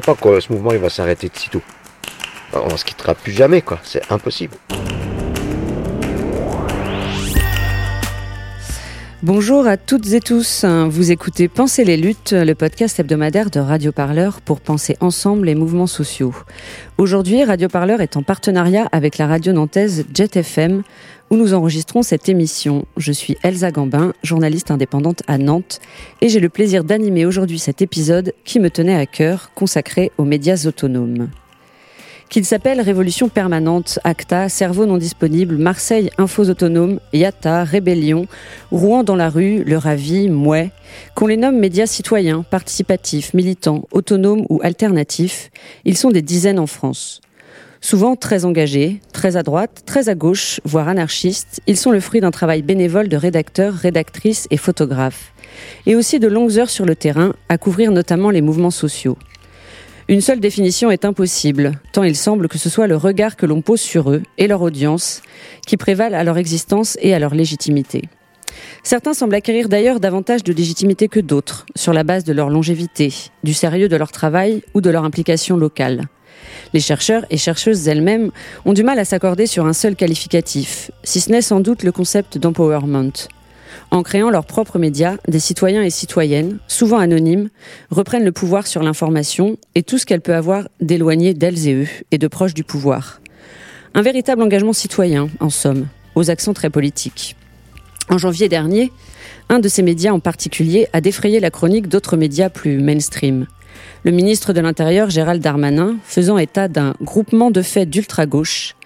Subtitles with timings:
[0.00, 1.62] crois pas que ce mouvement va s'arrêter de sitôt.
[2.52, 3.62] On se quittera plus jamais.
[3.84, 4.56] C'est impossible.
[9.22, 10.64] Bonjour à toutes et tous.
[10.64, 15.54] Vous écoutez Penser les luttes, le podcast hebdomadaire de Radio Parleur pour penser ensemble les
[15.54, 16.34] mouvements sociaux.
[16.98, 20.82] Aujourd'hui, Radio Parleur est en partenariat avec la radio nantaise Jet FM
[21.30, 22.84] où nous enregistrons cette émission.
[22.96, 25.80] Je suis Elsa Gambin, journaliste indépendante à Nantes
[26.20, 30.24] et j'ai le plaisir d'animer aujourd'hui cet épisode qui me tenait à cœur consacré aux
[30.24, 31.28] médias autonomes
[32.34, 38.26] qu'il s'appelle Révolution permanente, ACTA, Cerveau non disponible, Marseille Infos autonomes, Yata, Rébellion,
[38.72, 40.72] Rouen dans la rue, Le Ravi, Mouais,
[41.14, 45.52] qu'on les nomme médias citoyens, participatifs, militants, autonomes ou alternatifs,
[45.84, 47.20] ils sont des dizaines en France.
[47.84, 52.22] Souvent très engagés, très à droite, très à gauche, voire anarchistes, ils sont le fruit
[52.22, 55.34] d'un travail bénévole de rédacteurs, rédactrices et photographes,
[55.84, 59.18] et aussi de longues heures sur le terrain à couvrir notamment les mouvements sociaux.
[60.08, 63.60] Une seule définition est impossible, tant il semble que ce soit le regard que l'on
[63.60, 65.20] pose sur eux et leur audience
[65.66, 68.08] qui prévalent à leur existence et à leur légitimité.
[68.82, 73.12] Certains semblent acquérir d'ailleurs davantage de légitimité que d'autres, sur la base de leur longévité,
[73.42, 76.06] du sérieux de leur travail ou de leur implication locale.
[76.72, 78.30] Les chercheurs et chercheuses elles-mêmes
[78.64, 81.92] ont du mal à s'accorder sur un seul qualificatif, si ce n'est sans doute le
[81.92, 83.12] concept d'empowerment,
[83.90, 87.48] en créant leurs propres médias, des citoyens et citoyennes, souvent anonymes,
[87.90, 91.88] reprennent le pouvoir sur l'information et tout ce qu'elle peut avoir d'éloigné d'elles et eux
[92.10, 93.20] et de proches du pouvoir.
[93.94, 97.36] Un véritable engagement citoyen, en somme, aux accents très politiques.
[98.10, 98.90] En janvier dernier,
[99.48, 103.46] un de ces médias en particulier a défrayé la chronique d'autres médias plus mainstream.
[104.04, 108.76] Le ministre de l'Intérieur, Gérald Darmanin, faisant état d'un groupement de faits d'ultra-gauche,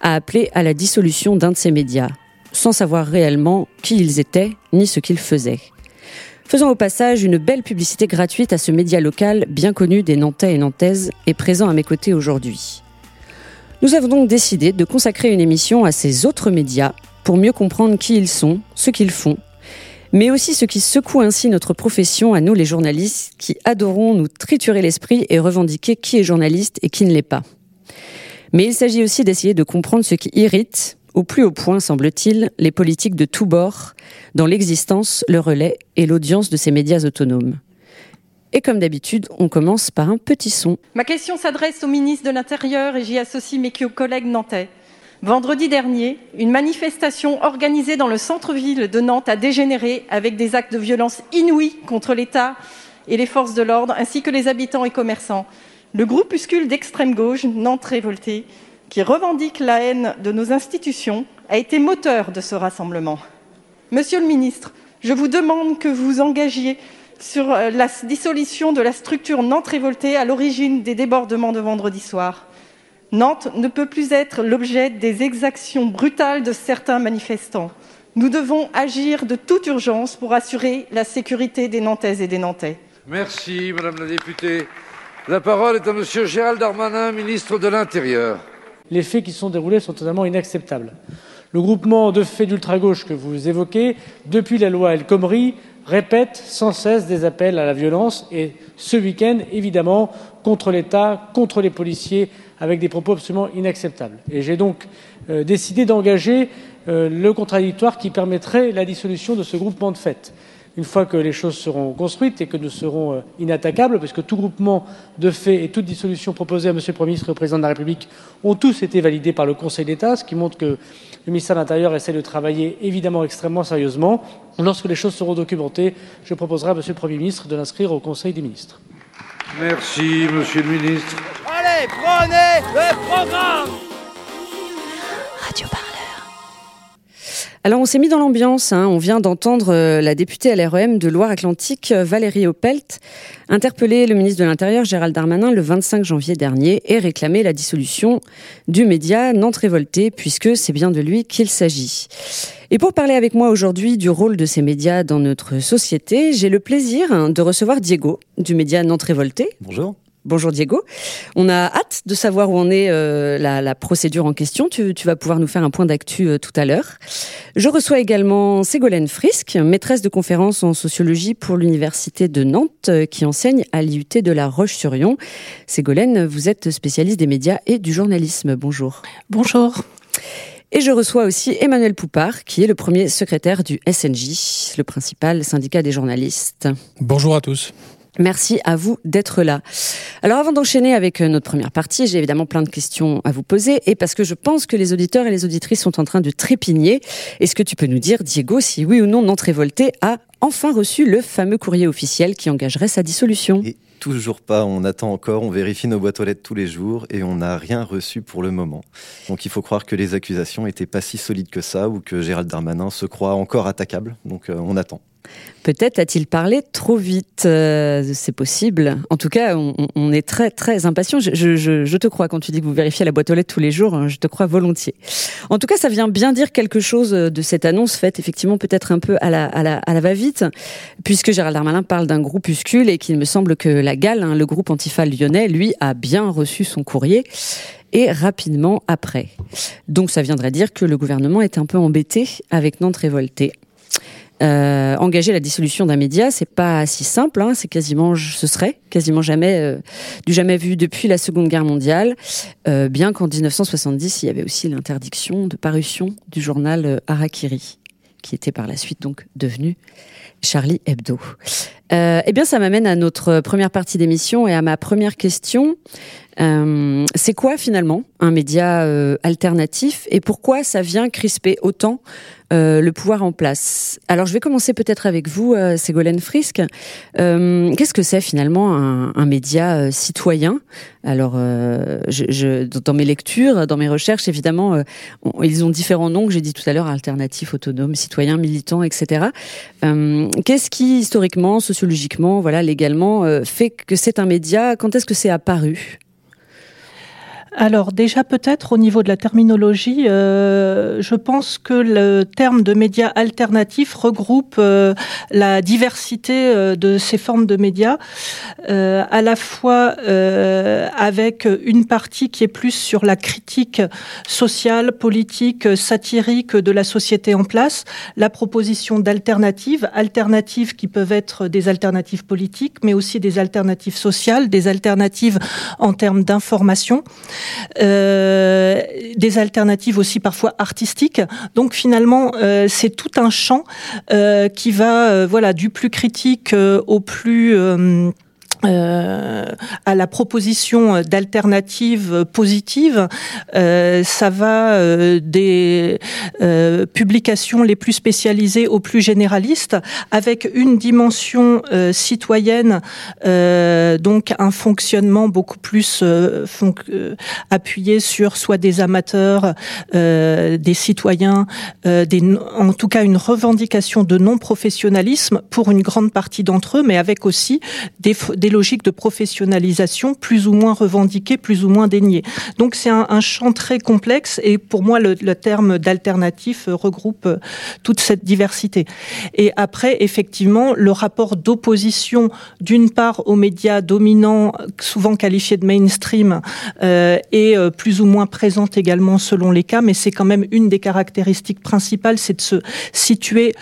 [0.00, 2.10] a appelé à la dissolution d'un de ces médias,
[2.52, 5.60] sans savoir réellement qui ils étaient ni ce qu'ils faisaient.
[6.44, 10.54] Faisons au passage une belle publicité gratuite à ce média local bien connu des Nantais
[10.54, 12.82] et Nantaises et présent à mes côtés aujourd'hui.
[13.82, 16.92] Nous avons donc décidé de consacrer une émission à ces autres médias
[17.22, 19.36] pour mieux comprendre qui ils sont, ce qu'ils font,
[20.12, 24.28] mais aussi ce qui secoue ainsi notre profession à nous les journalistes qui adorons nous
[24.28, 27.42] triturer l'esprit et revendiquer qui est journaliste et qui ne l'est pas.
[28.52, 32.50] Mais il s'agit aussi d'essayer de comprendre ce qui irrite, au plus haut point, semble-t-il,
[32.58, 33.94] les politiques de tous bords
[34.34, 37.58] dans l'existence, le relais et l'audience de ces médias autonomes.
[38.52, 40.78] Et comme d'habitude, on commence par un petit son.
[40.94, 44.68] Ma question s'adresse au ministre de l'Intérieur et j'y associe mes collègues nantais.
[45.22, 50.72] Vendredi dernier, une manifestation organisée dans le centre-ville de Nantes a dégénéré avec des actes
[50.72, 52.54] de violence inouïs contre l'État
[53.08, 55.44] et les forces de l'ordre, ainsi que les habitants et commerçants.
[55.92, 58.44] Le groupuscule d'extrême gauche, Nantes Révoltée,
[58.90, 63.18] qui revendique la haine de nos institutions, a été moteur de ce rassemblement.
[63.90, 66.78] Monsieur le ministre, je vous demande que vous engagiez
[67.18, 71.98] sur euh, la dissolution de la structure Nantes révoltée à l'origine des débordements de vendredi
[71.98, 72.46] soir.
[73.12, 77.70] Nantes ne peut plus être l'objet des exactions brutales de certains manifestants.
[78.16, 82.78] Nous devons agir de toute urgence pour assurer la sécurité des Nantaises et des Nantais.
[83.06, 84.66] Merci, Madame la députée.
[85.28, 88.38] La parole est à Monsieur Gérald Darmanin, ministre de l'Intérieur
[88.90, 90.92] les faits qui sont déroulés sont totalement inacceptables.
[91.52, 93.96] Le groupement de faits d'ultra-gauche que vous évoquez,
[94.26, 95.54] depuis la loi El Khomri,
[95.86, 100.10] répète sans cesse des appels à la violence et ce week-end, évidemment,
[100.44, 102.30] contre l'État, contre les policiers,
[102.60, 104.18] avec des propos absolument inacceptables.
[104.30, 104.86] Et j'ai donc
[105.30, 106.48] euh, décidé d'engager
[106.88, 110.32] euh, le contradictoire qui permettrait la dissolution de ce groupement de faits
[110.78, 114.20] une fois que les choses seront construites et que nous serons euh, inattaquables, parce que
[114.20, 114.86] tout groupement
[115.18, 116.78] de faits et toute dissolution proposée à M.
[116.86, 118.08] le Premier ministre et au Président de la République
[118.44, 120.64] ont tous été validés par le Conseil d'État, ce qui montre que
[121.26, 124.22] le ministère de l'Intérieur essaie de travailler évidemment extrêmement sérieusement.
[124.60, 125.94] Lorsque les choses seront documentées,
[126.24, 126.82] je proposerai à M.
[126.86, 128.80] le Premier ministre de l'inscrire au Conseil des ministres.
[129.60, 131.16] Merci, Monsieur le ministre.
[131.68, 133.68] Allez, prenez le programme
[135.40, 135.66] Radio
[137.64, 138.86] Alors on s'est mis dans l'ambiance, hein.
[138.86, 143.00] on vient d'entendre euh, la députée LREM de Loire-Atlantique, Valérie Opelt,
[143.48, 148.20] interpeller le ministre de l'Intérieur Gérald Darmanin le 25 janvier dernier et réclamer la dissolution
[148.66, 152.06] du média Nantes Révolté, puisque c'est bien de lui qu'il s'agit.
[152.70, 156.48] Et pour parler avec moi aujourd'hui du rôle de ces médias dans notre société, j'ai
[156.48, 159.50] le plaisir hein, de recevoir Diego du média Nantes Révolté.
[159.60, 159.96] Bonjour.
[160.28, 160.82] Bonjour Diego.
[161.36, 164.68] On a hâte de savoir où en est euh, la, procédure en question.
[164.68, 166.98] Tu, vas pouvoir nous faire un point d'actu euh, tout à l'heure.
[167.56, 173.06] Je reçois également Ségolène Frisk, maîtresse de conférence en sociologie pour l'Université de Nantes, euh,
[173.06, 175.16] qui enseigne à l'IUT de la Roche-sur-Yon.
[175.66, 178.54] Ségolène, vous êtes spécialiste des médias et du journalisme.
[178.54, 179.00] Bonjour.
[179.30, 179.82] Bonjour.
[180.72, 185.42] Et je reçois aussi Emmanuel Poupard, qui est le premier secrétaire du SNJ, le principal
[185.42, 186.68] syndicat des journalistes.
[187.00, 187.72] Bonjour à tous.
[188.18, 189.60] Merci à vous d'être là.
[190.22, 193.44] Alors avant d'enchaîner avec euh, notre première partie, j'ai évidemment plein de questions à vous
[193.44, 196.20] poser et parce que je pense que les auditeurs et les auditrices sont en train
[196.20, 197.00] de trépigner,
[197.40, 200.72] est-ce que tu peux nous dire, Diego, si oui ou non Nantes Révolté a enfin
[200.72, 203.62] reçu le fameux courrier officiel qui engagerait sa dissolution?
[204.00, 207.22] Toujours pas, on attend encore, on vérifie nos boîtes aux lettres tous les jours et
[207.22, 208.82] on n'a rien reçu pour le moment.
[209.28, 212.22] Donc il faut croire que les accusations n'étaient pas si solides que ça ou que
[212.22, 214.16] Gérald Darmanin se croit encore attaquable.
[214.24, 215.00] Donc euh, on attend.
[215.62, 217.42] Peut-être a-t-il parlé trop vite.
[217.44, 218.96] Euh, c'est possible.
[219.10, 221.20] En tout cas, on, est très très impatient.
[221.20, 223.70] Je, te crois quand tu dis que vous vérifiez la boîte aux lettres tous les
[223.70, 223.94] jours.
[223.94, 224.94] Hein, je te crois volontiers.
[225.50, 228.92] En tout cas, ça vient bien dire quelque chose de cette annonce faite effectivement peut-être
[228.92, 230.44] un peu à la, à la, va-vite,
[231.04, 234.46] puisque Gérald Darmanin parle d'un groupuscule et qu'il me semble que la Gale, hein, le
[234.46, 237.24] groupe Antifa lyonnais, lui, a bien reçu son courrier
[237.92, 239.28] et rapidement après.
[239.88, 243.52] Donc ça viendrait dire que le gouvernement est un peu embêté avec Nantes révoltée.
[244.42, 247.42] Euh, engager la dissolution d'un média, c'est pas si simple.
[247.42, 249.78] Hein, c'est quasiment, ce serait quasiment jamais euh,
[250.26, 252.14] du jamais vu depuis la Seconde Guerre mondiale.
[252.68, 257.78] Euh, bien qu'en 1970, il y avait aussi l'interdiction de parution du journal Harakiri,
[258.22, 259.76] qui était par la suite donc devenu
[260.40, 261.18] Charlie Hebdo.
[261.90, 265.74] eh bien, ça m'amène à notre première partie d'émission et à ma première question.
[266.38, 268.86] C'est quoi finalement un média
[269.22, 272.00] alternatif et pourquoi ça vient crisper autant
[272.50, 274.00] euh, le pouvoir en place?
[274.08, 276.62] Alors je vais commencer peut-être avec vous, euh, Ségolène Frisk.
[277.18, 280.60] Euh, qu'est-ce que c'est finalement un, média citoyen?
[281.04, 284.82] Alors je, dans mes lectures, dans mes recherches, évidemment,
[285.42, 289.26] ils ont différents noms que j'ai dit tout à l'heure, alternatif, autonome, citoyen, militant, etc.
[289.82, 294.76] Qu'est-ce qui historiquement, sociologiquement, voilà, légalement, fait que c'est un média?
[294.76, 295.98] Quand est-ce que c'est apparu?
[297.56, 302.74] Alors déjà peut-être au niveau de la terminologie, euh, je pense que le terme de
[302.74, 304.94] médias alternatifs regroupe euh,
[305.30, 307.98] la diversité euh, de ces formes de médias,
[308.68, 309.94] à la fois
[310.96, 313.80] avec une partie qui est plus sur la critique
[314.26, 317.84] sociale, politique, satirique de la société en place,
[318.16, 324.48] la proposition d'alternatives, alternatives qui peuvent être des alternatives politiques, mais aussi des alternatives sociales,
[324.48, 325.38] des alternatives
[325.78, 327.04] en termes d'information.
[327.80, 328.82] Euh,
[329.16, 331.20] des alternatives aussi parfois artistiques.
[331.54, 333.64] Donc finalement, euh, c'est tout un champ
[334.12, 336.54] euh, qui va, voilà, du plus critique
[336.86, 337.56] au plus
[338.64, 339.44] euh,
[339.86, 343.08] à la proposition d'alternatives positives,
[343.54, 345.98] euh, ça va euh, des
[346.40, 349.76] euh, publications les plus spécialisées aux plus généralistes,
[350.10, 352.80] avec une dimension euh, citoyenne,
[353.24, 356.02] donc un fonctionnement beaucoup plus
[357.50, 359.54] appuyé sur soit des amateurs,
[359.92, 361.46] des citoyens,
[361.84, 366.96] des, en tout cas une revendication de non-professionnalisme pour une grande partie d'entre eux, mais
[366.96, 367.60] avec aussi
[368.00, 372.22] des, des logiques de professionnalisation plus ou moins revendiquées, plus ou moins déniées.
[372.58, 377.36] Donc c'est un, champ très complexe et pour moi le, terme d'alternatif regroupe euh,
[377.82, 378.84] toute cette diversité.
[379.34, 386.40] Et après, effectivement, le rapport d'opposition d'une part aux médias dominants, souvent qualifiés de mainstream,
[386.82, 390.46] euh, est euh, plus ou moins présente également selon les cas, mais c'est quand même
[390.50, 392.56] une des caractéristiques principales, c'est de se
[392.92, 393.54] situer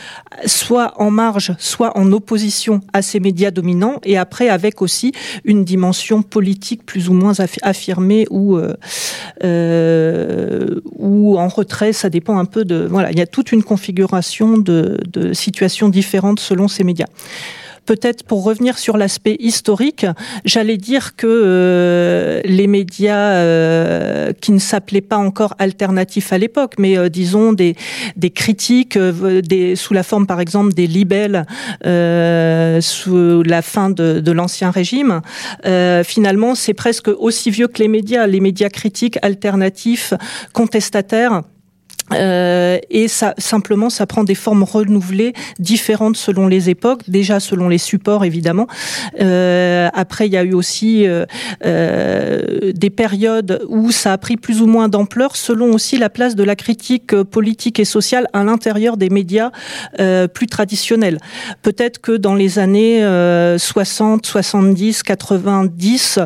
[0.44, 5.12] soit en marge, soit en opposition à ces médias dominants, et après avec aussi
[5.44, 8.74] une dimension politique plus ou moins affirmée ou euh,
[9.44, 11.92] euh, ou en retrait.
[11.92, 13.10] Ça dépend un peu de voilà.
[13.12, 17.08] Il y a toute une configuration de, de situations différentes selon ces médias.
[17.86, 20.06] Peut-être pour revenir sur l'aspect historique,
[20.44, 26.74] j'allais dire que euh, les médias euh, qui ne s'appelaient pas encore alternatifs à l'époque,
[26.78, 27.76] mais euh, disons des,
[28.16, 31.46] des critiques des, sous la forme par exemple des libelles
[32.82, 35.20] sous la fin de, de l'ancien régime,
[36.04, 40.12] finalement c'est presque aussi vieux que les médias, les médias critiques alternatifs,
[40.52, 41.42] contestataires
[42.12, 47.68] Euh, et ça, simplement, ça prend des formes renouvelées, différentes selon les époques, déjà selon
[47.68, 48.66] les supports évidemment.
[49.20, 51.26] Euh, après, il y a eu aussi euh,
[51.64, 56.36] euh, des périodes où ça a pris plus ou moins d'ampleur, selon aussi la place
[56.36, 59.50] de la critique politique et sociale à l'intérieur des médias
[60.00, 61.18] euh, plus traditionnels.
[61.62, 63.00] Peut-être que dans les années
[63.58, 66.20] 60, 70, 90,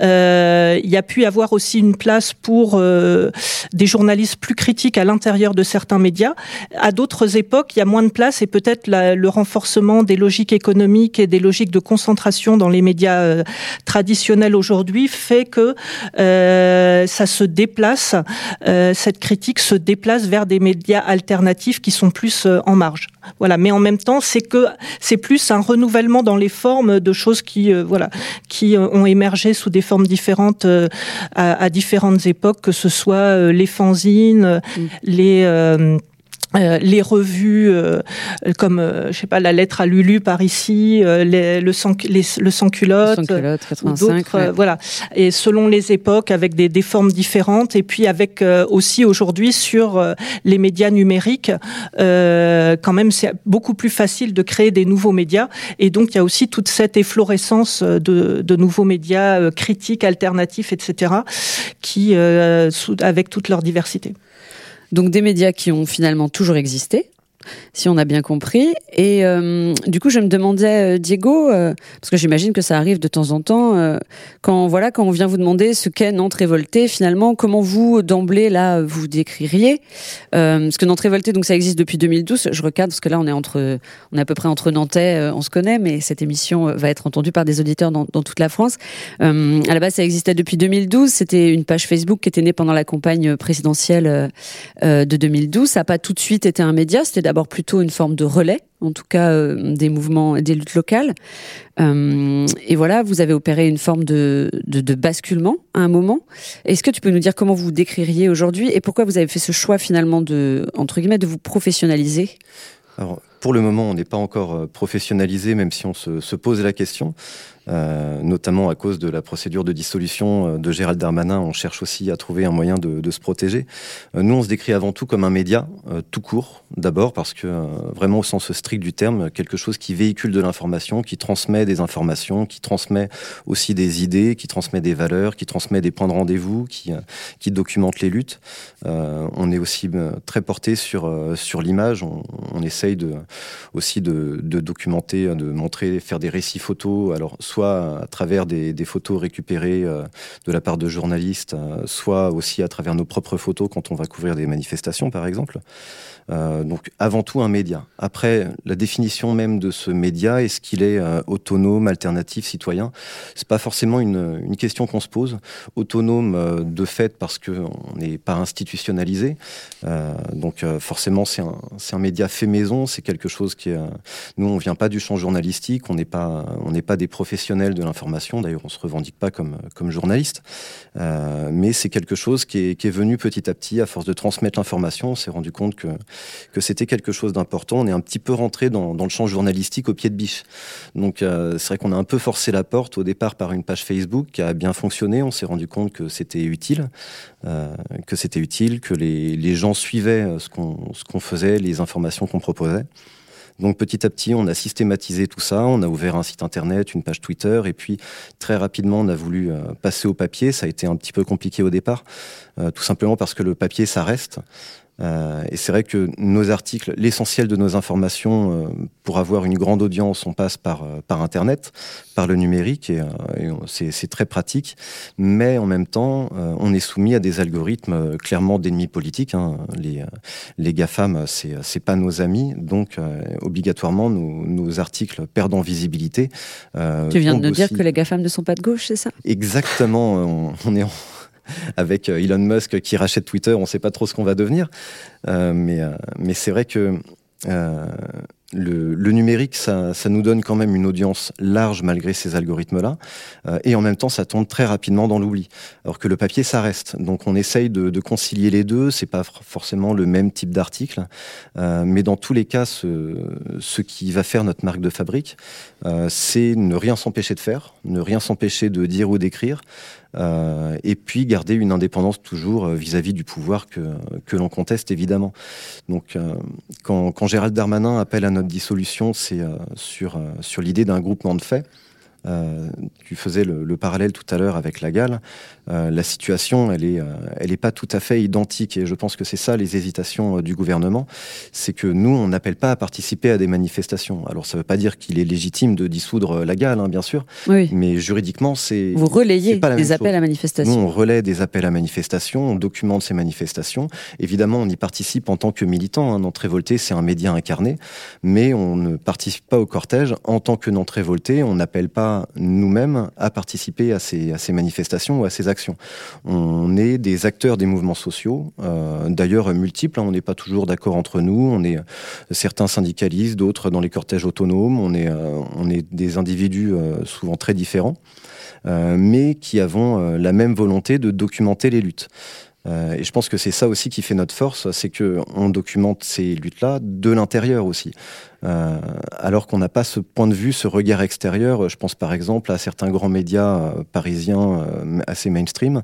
[0.00, 5.23] il y a pu avoir aussi une place pour des journalistes plus critiques à l'intérieur
[5.32, 6.34] de certains médias.
[6.76, 10.52] À d'autres époques, il y a moins de place et peut-être le renforcement des logiques
[10.52, 13.42] économiques et des logiques de concentration dans les médias euh,
[13.84, 15.74] traditionnels aujourd'hui fait que
[16.18, 18.14] euh, ça se déplace,
[18.68, 23.08] euh, cette critique se déplace vers des médias alternatifs qui sont plus en marge.
[23.38, 24.66] Voilà, mais en même temps, c'est que
[25.00, 28.10] c'est plus un renouvellement dans les formes de choses qui, voilà,
[28.48, 30.66] qui ont émergé sous des formes différentes
[31.34, 34.82] à, à, différentes époques, que ce soit les fanzines, mm.
[35.04, 35.98] les
[36.56, 38.00] euh, euh, les revues euh,
[38.58, 42.22] comme euh, je sais pas la lettre à Lulu par ici les, le sans les,
[42.38, 44.78] le sans culotte, d'autres voilà.
[45.14, 50.02] Et selon les époques avec des, des formes différentes et puis avec aussi aujourd'hui sur
[50.44, 51.52] les médias numériques
[51.96, 55.48] quand même c'est beaucoup plus facile de créer des nouveaux médias.
[55.78, 60.72] Et donc il y a aussi toute cette efflorescence de, de nouveaux médias critiques alternatifs
[60.72, 61.14] etc
[61.80, 64.14] qui avec toute leur diversité
[64.94, 67.10] donc des médias qui ont finalement toujours existé,
[67.72, 68.72] si on a bien compris.
[68.92, 72.78] Et euh, du coup, je me demandais, euh, Diego, euh, parce que j'imagine que ça
[72.78, 73.74] arrive de temps en temps,
[74.42, 78.50] quand voilà, quand on vient vous demander ce qu'est Nantes révoltée, finalement, comment vous d'emblée
[78.50, 79.80] là vous décririez
[80.30, 82.48] Parce que Nantes révoltée, donc ça existe depuis 2012.
[82.52, 83.78] Je recadre parce que là, on est entre,
[84.12, 87.06] on est à peu près entre Nantais, on se connaît, mais cette émission va être
[87.06, 88.76] entendue par des auditeurs dans, dans toute la France.
[89.20, 91.10] à la base, ça existait depuis 2012.
[91.10, 94.30] C'était une page Facebook qui était née pendant la campagne présidentielle
[94.82, 95.68] de 2012.
[95.68, 97.04] Ça n'a pas tout de suite été un média.
[97.04, 100.74] C'était d'abord plutôt une forme de relais, en tout cas euh, des mouvements, des luttes
[100.74, 101.14] locales.
[101.80, 106.20] Euh, et voilà, vous avez opéré une forme de, de, basculement à un moment.
[106.64, 109.26] Est-ce que tu peux nous dire comment vous vous décririez aujourd'hui et pourquoi vous avez
[109.26, 112.30] fait ce choix finalement de, entre guillemets, de vous professionnaliser?
[113.40, 116.62] Pour le moment, on n'est pas encore euh, professionnalisé, même si on se, se pose
[116.62, 117.14] la question.
[117.66, 121.40] Euh, notamment à cause de la procédure de dissolution euh, de Gérald Darmanin.
[121.40, 123.66] On cherche aussi à trouver un moyen de, se protéger.
[124.14, 125.66] Euh, nous, on se décrit avant tout comme un média,
[126.10, 127.46] tout court, d'abord parce que
[127.94, 131.80] vraiment au sens strict du terme, quelque chose qui véhicule de l'information, qui transmet des
[131.80, 133.08] informations, qui transmet
[133.46, 136.92] aussi des idées, qui transmet des valeurs, qui transmet des points de rendez-vous, qui,
[137.38, 138.40] qui documente les luttes.
[138.84, 139.88] on est aussi
[140.26, 141.08] très porté sur,
[141.62, 142.02] l'image.
[142.02, 142.96] On, essaye
[143.72, 147.14] aussi de, documenter, de montrer, faire des récits photos.
[147.54, 150.02] Soit à travers des, photos récupérées euh,
[150.46, 153.94] de la part de journalistes, euh, soit aussi à travers nos propres photos quand on
[153.94, 155.60] va couvrir des manifestations, par exemple.
[156.30, 157.84] Euh, donc avant tout un média.
[157.98, 162.92] Après, la définition même de ce média, est-ce qu'il est, autonome, alternatif, citoyen?
[163.34, 165.38] C'est pas forcément une, question qu'on se pose.
[165.76, 169.36] Autonome de fait parce qu'on n'est pas institutionnalisé.
[170.32, 172.86] donc forcément, c'est un, média fait maison.
[172.86, 173.70] C'est quelque chose qui
[174.36, 175.90] nous, on vient pas du champ journalistique.
[175.90, 178.40] On n'est pas, on n'est pas des professionnels de l'information.
[178.40, 180.42] D'ailleurs, on se revendique pas comme, comme journaliste,
[180.96, 184.58] euh, mais c'est quelque chose qui est, venu petit à petit à force de transmettre
[184.58, 185.12] l'information.
[185.12, 185.88] On s'est rendu compte que,
[186.52, 187.78] que c'était quelque chose d'important.
[187.80, 190.44] On est un petit peu rentré dans, le champ journalistique au pied de biche.
[190.94, 193.62] Donc, euh, c'est vrai qu'on a un peu forcé la porte au départ par une
[193.62, 195.22] page Facebook qui a bien fonctionné.
[195.22, 196.90] On s'est rendu compte que c'était utile,
[197.46, 197.74] euh,
[198.06, 202.40] que c'était utile, que les, gens suivaient ce qu'on ce qu'on faisait, les informations qu'on
[202.40, 202.84] proposait.
[203.60, 206.94] Donc petit à petit, on a systématisé tout ça, on a ouvert un site internet,
[206.94, 207.98] une page Twitter, et puis
[208.40, 210.50] très rapidement, on a voulu euh, passer au papier.
[210.50, 212.04] Ça a été un petit peu compliqué au départ,
[212.58, 214.40] euh, tout simplement parce que le papier, ça reste.
[215.00, 218.68] Euh, et c'est vrai que nos articles, l'essentiel de nos informations, euh,
[219.02, 221.72] pour avoir une grande audience, on passe par, euh, par Internet,
[222.14, 223.02] par le numérique, et,
[223.40, 224.76] et c'est très pratique.
[225.18, 229.34] Mais en même temps, on est soumis à des algorithmes clairement d'ennemis politiques.
[229.34, 229.58] Hein.
[229.76, 230.04] Les,
[230.58, 232.98] les GAFAM, c'est pas nos amis, donc
[233.42, 236.28] obligatoirement, nos, nos, articles perdent en visibilité.
[237.10, 239.10] tu viens de nous dire que les GAFAM ne sont pas de gauche, c'est ça?
[239.24, 240.14] Exactement.
[240.14, 240.90] On, on est en
[241.76, 244.34] avec euh, Elon Musk qui rachète Twitter, on ne sait pas trop ce qu'on va
[244.34, 244.68] devenir.
[245.28, 246.98] Euh, mais euh, mais c'est vrai que
[248.54, 252.96] le, numérique, ça, nous donne quand même une audience large malgré ces algorithmes-là,
[253.46, 255.48] euh, et en même temps, ça tombe très rapidement dans l'oubli.
[255.84, 257.00] Alors que le papier, ça reste.
[257.00, 258.90] Donc, on essaye de, concilier les deux.
[258.90, 261.06] C'est pas forcément le même type d'article,
[261.56, 265.36] euh, mais dans tous les cas, ce, qui va faire notre marque de fabrique,
[265.84, 269.60] euh, c'est ne rien s'empêcher de faire, ne rien s'empêcher de dire ou d'écrire.
[270.84, 275.32] Et puis garder une indépendance toujours vis-à-vis du pouvoir que, l'on conteste évidemment.
[275.88, 276.16] Donc
[276.84, 279.40] quand, Gérald Darmanin appelle à notre dissolution, c'est
[279.74, 281.66] sur, sur l'idée d'un groupement de faits.
[282.26, 282.68] Euh,
[283.04, 285.20] tu faisais le, parallèle tout à l'heure avec la Galle.
[285.70, 287.04] Euh, la situation, elle est, euh,
[287.36, 290.40] elle est pas tout à fait identique, et je pense que c'est ça les hésitations
[290.40, 291.06] du gouvernement.
[291.52, 294.26] C'est que nous, on n'appelle pas à participer à des manifestations.
[294.26, 297.02] Alors, ça ne veut pas dire qu'il est légitime de dissoudre la Galle, hein, bien
[297.02, 297.24] sûr.
[297.48, 300.74] Mais juridiquement, c'est vous relayez des appels à manifestation.
[300.74, 303.88] Nous, on relaie des appels à manifestation, on documente ces manifestations.
[304.18, 306.14] Évidemment, on y participe en tant que militant.
[306.14, 306.20] Hein.
[306.20, 307.76] Nantes Révolté, c'est un média incarné,
[308.22, 311.42] mais on ne participe pas au cortège en tant que Nantes Révolté.
[311.42, 315.53] On n'appelle pas nous-mêmes à participer à ces, à ces, manifestations ou à ces actions.
[316.24, 320.04] On est des acteurs des mouvements sociaux, euh, d'ailleurs multiples, hein.
[320.06, 321.82] on n'est pas toujours d'accord entre nous, on est euh,
[322.30, 325.40] certains syndicalistes, d'autres dans les cortèges autonomes, on est, euh,
[325.90, 326.72] des individus
[327.04, 327.96] souvent très différents,
[328.64, 332.08] mais qui avons la même volonté de documenter les luttes.
[332.66, 336.04] et je pense que c'est ça aussi qui fait notre force, c'est que on documente
[336.04, 337.92] ces luttes-là de l'intérieur aussi.
[338.44, 338.78] Euh,
[339.18, 341.68] alors qu'on n'a pas ce point de vue, ce regard extérieur.
[341.68, 345.82] Je pense par exemple à certains grands médias euh, parisiens euh, assez mainstream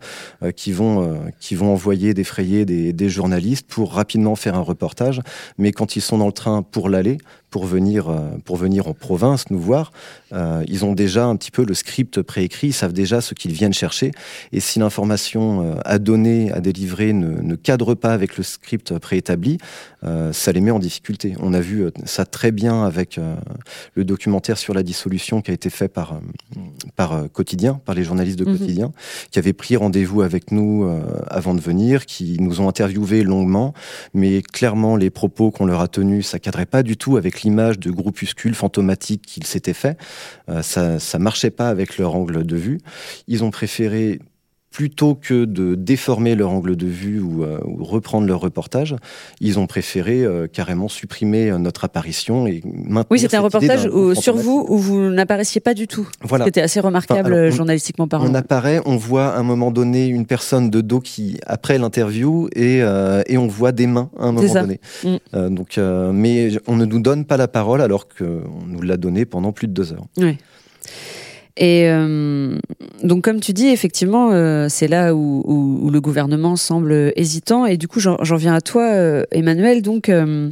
[0.56, 5.20] qui vont qui vont envoyer défrayer des, des journalistes pour rapidement faire un reportage,
[5.58, 7.18] mais quand ils sont dans le train pour l'aller,
[7.50, 8.06] pour venir,
[8.44, 9.92] pour venir en province nous voir,
[10.32, 13.72] ils ont déjà un petit peu le script préécrit, ils savent déjà ce qu'ils viennent
[13.72, 14.12] chercher.
[14.52, 19.58] Et si l'information à donner, à délivrer ne, cadre pas avec le script préétabli,
[20.32, 21.34] ça les met en difficulté.
[21.40, 23.34] On a vu ça très bien avec euh,
[23.94, 26.60] le documentaire sur la dissolution qui a été fait par, euh,
[26.96, 28.58] par euh, Quotidien, par les journalistes de mhm.
[28.58, 28.92] Quotidien,
[29.30, 30.88] qui avaient pris rendez-vous avec nous
[31.28, 33.74] avant de venir, qui nous ont interviewés longuement,
[34.14, 37.78] mais clairement les propos qu'on leur a tenus, ça cadrait pas du tout avec l'image
[37.78, 39.98] de groupuscule fantomatique qu'ils s'étaient fait.
[40.62, 42.78] ça, ça marchait pas avec leur angle de vue.
[43.28, 44.20] Ils ont préféré
[44.70, 48.94] plutôt que de déformer leur angle de vue ou, euh, reprendre leur reportage,
[49.40, 53.88] ils ont préféré euh, carrément supprimer euh, notre apparition et maintenir Oui, c'était un reportage
[54.14, 56.08] sur vous où vous n'apparaissiez pas du tout.
[56.22, 56.44] Voilà.
[56.44, 58.30] C'était assez remarquable journalistiquement parlant.
[58.30, 62.48] On apparaît, on voit à un moment donné une personne de dos qui, après l'interview,
[62.54, 62.78] et,
[63.26, 64.80] et on voit des mains à un moment donné.
[65.04, 65.54] Mm.
[65.54, 69.52] donc, mais on ne nous donne pas la parole alors qu'on nous l'a donné pendant
[69.52, 70.06] plus de deux heures.
[70.16, 70.38] Oui.
[71.56, 72.58] Et euh,
[73.02, 77.66] donc, comme tu dis, effectivement, euh, c'est là où, où, le gouvernement semble hésitant.
[77.66, 79.82] Et du coup, j'en viens à toi, euh, Emmanuel.
[79.82, 80.50] Donc, euh,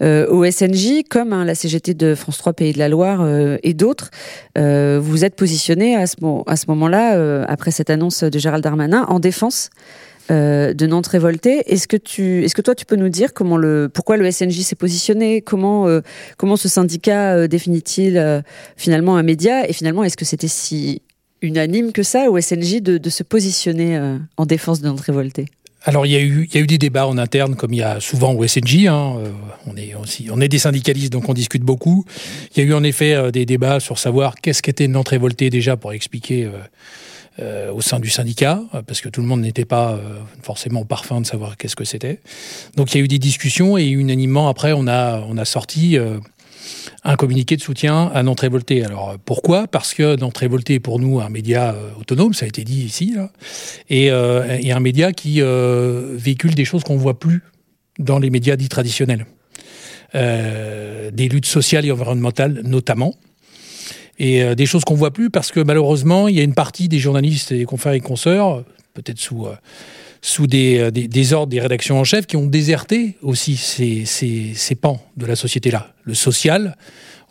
[0.00, 3.26] au SNJ, comme hein, la CGT de France 3 Pays de la Loire
[3.62, 4.10] et d'autres,
[4.56, 6.16] vous êtes positionné à ce,
[6.46, 9.70] à ce moment-là, après cette annonce de Gérald Darmanin, en défense
[10.30, 11.62] euh, de Nantes révoltée.
[11.66, 14.60] Est-ce que tu, est-ce que toi tu peux nous dire comment le, pourquoi le SNJ
[14.60, 16.00] s'est positionné, comment, euh,
[16.36, 18.42] comment ce syndicat euh, définit-il
[18.76, 21.02] finalement un média, et finalement est-ce que c'était si
[21.40, 24.00] unanime que ça au SNJ de, se positionner
[24.36, 25.46] en défense de Nantes révoltée?
[25.84, 27.80] Alors il y, a eu, il y a eu des débats en interne, comme il
[27.80, 28.86] y a souvent au SNJ.
[28.86, 29.16] Hein,
[29.66, 32.04] on, est aussi, on est des syndicalistes, donc on discute beaucoup.
[32.54, 35.76] Il y a eu en effet des débats sur savoir qu'est-ce qu'était Nantes révoltée déjà
[35.76, 36.48] pour expliquer
[37.38, 41.26] au sein du syndicat, parce que tout le monde n'était pas euh, forcément parfum de
[41.26, 42.20] savoir qu'est-ce que c'était.
[42.76, 45.96] Donc il y a eu des discussions et unanimement après on a, on a sorti
[45.96, 46.18] euh,
[47.04, 48.84] un communiqué de soutien à Nantes Révolté.
[48.84, 49.66] Alors pourquoi?
[49.66, 53.16] Parce que Nantes Révolté est pour nous un média autonome, ça a été dit ici,
[53.90, 57.42] et un média qui véhicule des choses qu'on ne voit plus
[57.98, 59.26] dans les médias dits traditionnels.
[60.14, 63.14] des luttes sociales et environnementales notamment
[64.18, 66.88] et euh, des choses qu'on voit plus parce que malheureusement, il y a une partie
[66.88, 69.54] des journalistes et des confrères et consoeurs, peut-être sous euh,
[70.24, 74.52] sous euh, des, des, ordres des rédactions en chef, qui ont déserté aussi ces, ces,
[74.54, 75.88] ces pans de la société-là.
[76.04, 76.76] Le social,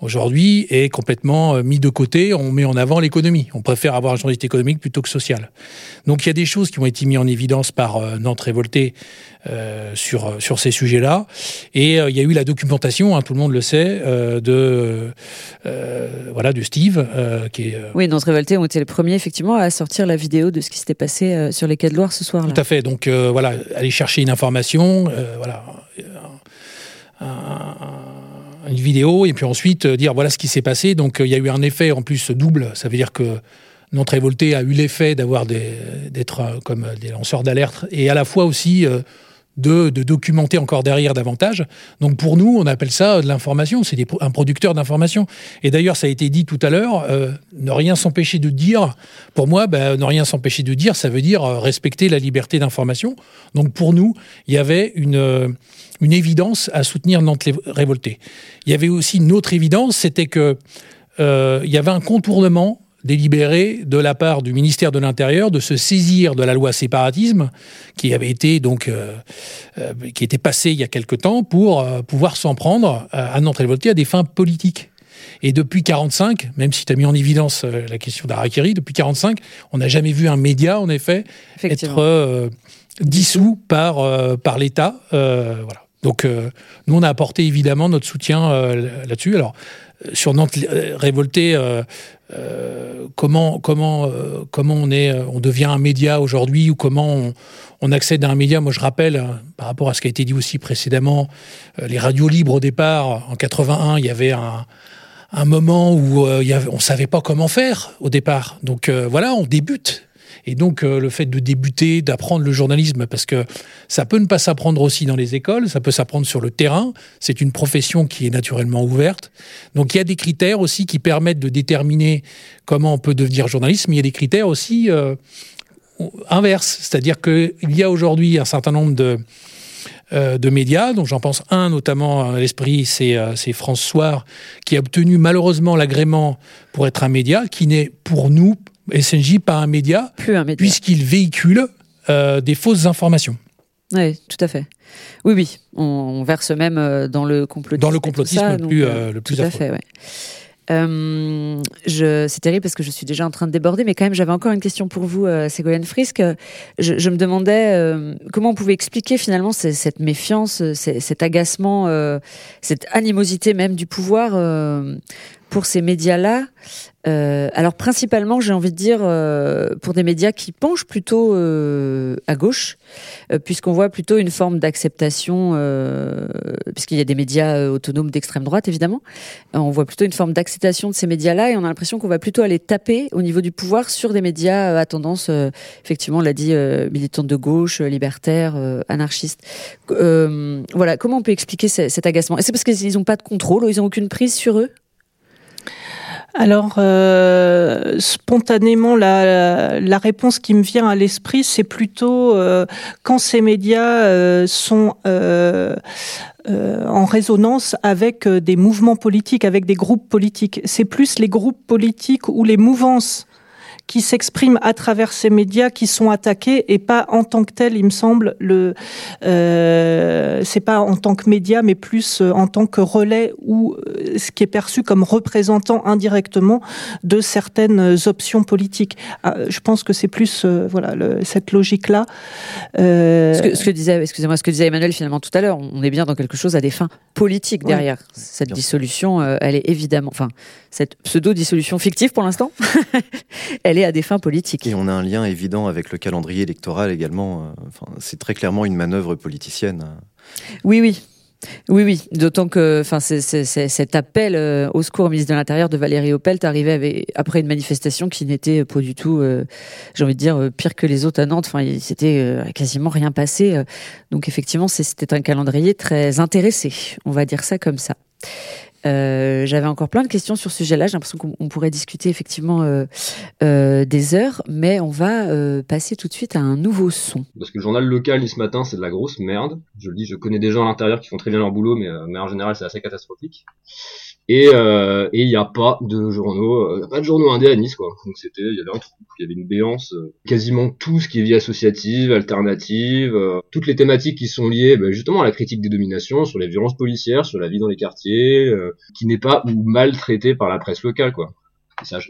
[0.02, 2.34] aujourd'hui, est complètement mis de côté.
[2.34, 3.48] On met en avant l'économie.
[3.54, 5.52] On préfère avoir un journaliste économique plutôt que social.
[6.06, 8.94] Donc il y a des choses qui ont été mises en évidence par Nantes Révolté
[8.94, 9.31] euh,
[9.96, 11.26] sur, sur ces sujets-là.
[11.74, 14.40] Et euh, il y a eu la documentation, hein, tout le monde le sait, euh,
[14.40, 15.12] de,
[16.32, 17.06] voilà, de Steve.
[17.52, 20.62] qui est, oui, Nantes Révolté ont été les premiers, effectivement, à sortir la vidéo de
[20.62, 22.52] ce qui s'était passé sur les quais de Loire ce soir-là.
[22.52, 22.82] Tout à fait.
[22.82, 25.64] Donc, voilà, aller chercher une information, voilà.
[28.70, 30.96] une vidéo et puis ensuite dire voilà ce qui s'est passé.
[30.96, 32.72] Donc il y a eu un effet en plus double.
[32.74, 33.38] Ça veut dire que
[33.92, 38.46] Nantes Révolté a eu l'effet d'avoir d'être comme des lanceurs d'alerte et à la fois
[38.46, 38.86] aussi
[39.58, 41.66] de, documenter encore derrière davantage.
[42.00, 45.28] Donc pour nous, on appelle ça de l'information, c'est un producteur d'information.
[45.64, 48.96] Et d'ailleurs, ça a été dit tout à l'heure, euh, ne rien s'empêcher de dire,
[49.34, 52.60] pour moi, ben, ne rien s'empêcher de dire, ça veut dire euh, respecter la liberté
[52.60, 53.16] d'information.
[53.54, 54.14] Donc pour nous,
[54.48, 55.50] il y avait une, euh,
[56.00, 58.20] une évidence à soutenir Nantes révolté.
[58.66, 60.58] Il y avait aussi une autre évidence, c'était que
[61.20, 65.78] il y avait un contournement délibéré de la part du ministère de l'Intérieur de se
[65.78, 67.50] saisir de la loi séparatisme
[67.98, 69.16] qui avait été donc euh,
[69.78, 73.40] euh, qui était passée il y a quelque temps pour euh, pouvoir s'en prendre à
[73.42, 74.90] Nantes révoltée à des fins politiques.
[75.44, 79.40] Et depuis 45, même si tu as mis en évidence la question d'Arakiri, depuis 45,
[79.72, 81.24] on n'a jamais vu un média, en effet,
[81.64, 82.50] être
[83.00, 85.00] dissous par, par l'État.
[85.12, 85.86] voilà.
[86.04, 86.26] Donc,
[86.88, 88.50] nous, on a apporté évidemment notre soutien
[89.08, 89.36] là-dessus.
[89.36, 89.54] Alors,
[90.14, 90.58] sur Nantes
[90.96, 91.56] révoltée,
[92.34, 97.34] euh, comment comment euh, comment on est euh, on devient un média aujourd'hui ou comment
[97.82, 98.62] on, accède à un média.
[98.62, 99.22] Moi, je rappelle
[99.58, 101.28] par rapport à ce qui a été dit aussi précédemment,
[101.82, 104.66] les radios libres au départ en 81, il y avait un
[105.34, 108.60] un moment où il y avait, on savait pas comment faire au départ.
[108.64, 110.08] Donc voilà, on débute.
[110.46, 113.46] Et donc, euh, le fait de débuter, d'apprendre le journalisme, parce que
[113.88, 116.94] ça peut ne pas s'apprendre aussi dans les écoles, ça peut s'apprendre sur le terrain.
[117.20, 119.32] C'est une profession qui est naturellement ouverte.
[119.76, 122.24] Donc, il y a des critères aussi qui permettent de déterminer
[122.66, 125.16] comment on peut devenir journaliste, mais il y a des critères aussi euh,
[126.30, 126.80] inverses.
[126.82, 129.20] C'est-à-dire qu'il y a aujourd'hui un certain nombre de,
[130.14, 134.26] euh, de médias, dont j'en pense un notamment à l'esprit, c'est France Soir,
[134.66, 136.38] qui a obtenu malheureusement l'agrément
[136.74, 138.56] pour être un média, qui n'est pour nous
[138.94, 140.14] SNJ pas un média,
[140.58, 141.68] puisqu'il véhicule
[142.10, 143.38] euh, des fausses informations.
[143.94, 144.66] Oui, tout à fait.
[145.24, 147.82] Oui, oui, on, verse même euh, dans le complotisme.
[147.82, 149.72] Dans le complotisme le, plus, euh, le plus Tout à fait,
[151.86, 154.32] c'est terrible parce que je suis déjà en train de déborder, mais quand même, j'avais
[154.32, 156.24] encore une question pour vous, Ségolène Frisk.
[156.80, 157.92] Je, me demandais
[158.32, 162.20] comment on pouvait expliquer finalement cette méfiance, cet agacement,
[162.62, 164.32] cette animosité même du pouvoir
[165.52, 166.46] pour ces médias-là.
[167.08, 172.16] Euh, alors principalement, j'ai envie de dire euh, pour des médias qui penchent plutôt euh,
[172.28, 172.78] à gauche,
[173.44, 175.52] puisqu'on voit plutôt une forme d'acceptation,
[176.74, 179.02] puisqu'il y a des médias autonomes d'extrême droite évidemment,
[179.54, 182.20] on voit plutôt une forme d'acceptation de ces médias-là, et on a l'impression qu'on va
[182.20, 185.30] plutôt aller taper au niveau du pouvoir sur des médias à tendance,
[185.84, 186.54] effectivement, on l'a dit,
[186.92, 188.56] militante de gauche, libertaire,
[188.88, 189.42] anarchiste.
[189.90, 192.38] voilà, comment on peut expliquer cet agacement?
[192.38, 194.70] Est-ce parce qu'ils n'ont pas de contrôle ils n'ont aucune prise sur eux?
[196.34, 202.66] Alors, euh, spontanément, la, réponse qui me vient à l'esprit, c'est plutôt euh,
[203.04, 204.96] quand ces médias euh, sont
[206.48, 210.62] en résonance avec des mouvements politiques, avec des groupes politiques.
[210.66, 213.28] C'est plus les groupes politiques ou les mouvances
[213.88, 217.76] qui s'expriment à travers ces médias qui sont attaqués et pas en tant que tel,
[217.76, 218.74] il me semble, le
[219.26, 223.76] euh, c'est pas en tant que média, mais plus euh, en tant que relais ou
[223.76, 226.62] euh, ce qui est perçu comme représentant indirectement
[227.04, 228.98] de certaines options politiques.
[229.24, 232.06] Ah, je pense que c'est plus voilà cette logique là.
[232.76, 235.84] Ce que, ce, que, disait, excusez-moi, ce que disait Emmanuel finalement tout à l'heure, on
[235.84, 239.22] est bien dans quelque chose à des fins politiques derrière cette dissolution.
[239.42, 240.30] elle est évidemment, enfin
[240.70, 242.52] cette pseudo dissolution fictive pour l'instant,
[243.72, 244.68] elle est à des fins politiques.
[244.68, 247.42] Et on a un lien évident avec le calendrier électoral également.
[247.42, 249.86] Euh, enfin, c'est très clairement une manœuvre politicienne.
[250.64, 251.02] Oui, oui.
[251.70, 255.78] Oui, oui, d'autant que enfin, cet appel euh, au secours au ministre de l'Intérieur de
[255.78, 259.46] Valérie Opelt arrivait après une manifestation qui n'était pas du tout, euh,
[259.96, 261.48] j'ai envie de dire, pire que les autres à Nantes.
[261.48, 263.64] Enfin, il s'était quasiment rien passé.
[264.12, 266.72] donc effectivement, c'était un calendrier très intéressé,
[267.06, 267.96] on va dire ça comme ça.
[268.86, 270.88] Euh, j'avais encore plein de questions sur ce sujet-là.
[270.88, 272.86] J'ai l'impression qu'on pourrait discuter effectivement euh,
[273.44, 275.12] euh, des heures, mais on va
[275.64, 277.26] passer tout de suite à un nouveau son.
[277.38, 279.60] Parce que le journal local ce matin, c'est de la grosse merde.
[279.80, 281.76] Je le dis, je connais des gens à l'intérieur qui font très bien leur boulot,
[281.76, 283.46] mais, mais en général, c'est assez catastrophique.
[284.28, 287.90] Et euh, il n'y a pas de journaux, pas de journaux indés à Nice quoi.
[288.06, 289.94] Donc c'était, il y avait un trou, il y avait une béance.
[290.26, 293.14] quasiment tout ce qui est vie associative, alternative,
[293.52, 296.48] toutes les thématiques qui sont liées bah, justement à la critique des dominations, sur les
[296.48, 298.54] violences policières, sur la vie dans les quartiers,
[298.96, 301.34] qui n'est pas ou mal traité par la presse locale, quoi.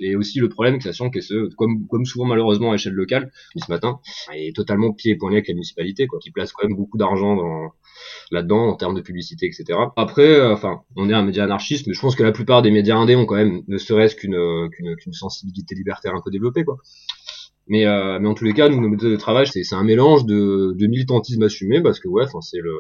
[0.02, 3.72] Et aussi le problème, sachant que ce, comme, comme souvent malheureusement à l'échelle locale, ce
[3.72, 4.00] matin,
[4.34, 7.36] est totalement pied et poignet avec la municipalité, quoi, qui place quand même beaucoup d'argent
[7.36, 7.72] dans,
[8.32, 9.78] là-dedans en termes de publicité, etc.
[9.96, 12.72] Après, euh, enfin, on est un média anarchiste, mais je pense que la plupart des
[12.72, 16.78] médias indés ont quand même, ne serait-ce qu'une qu'une sensibilité libertaire un peu développée, quoi.
[17.68, 20.26] Mais, euh, mais en tous les cas, nous, nos méthodes de travail, c'est un mélange
[20.26, 22.74] de, de militantisme assumé, parce que ouais, c'est le,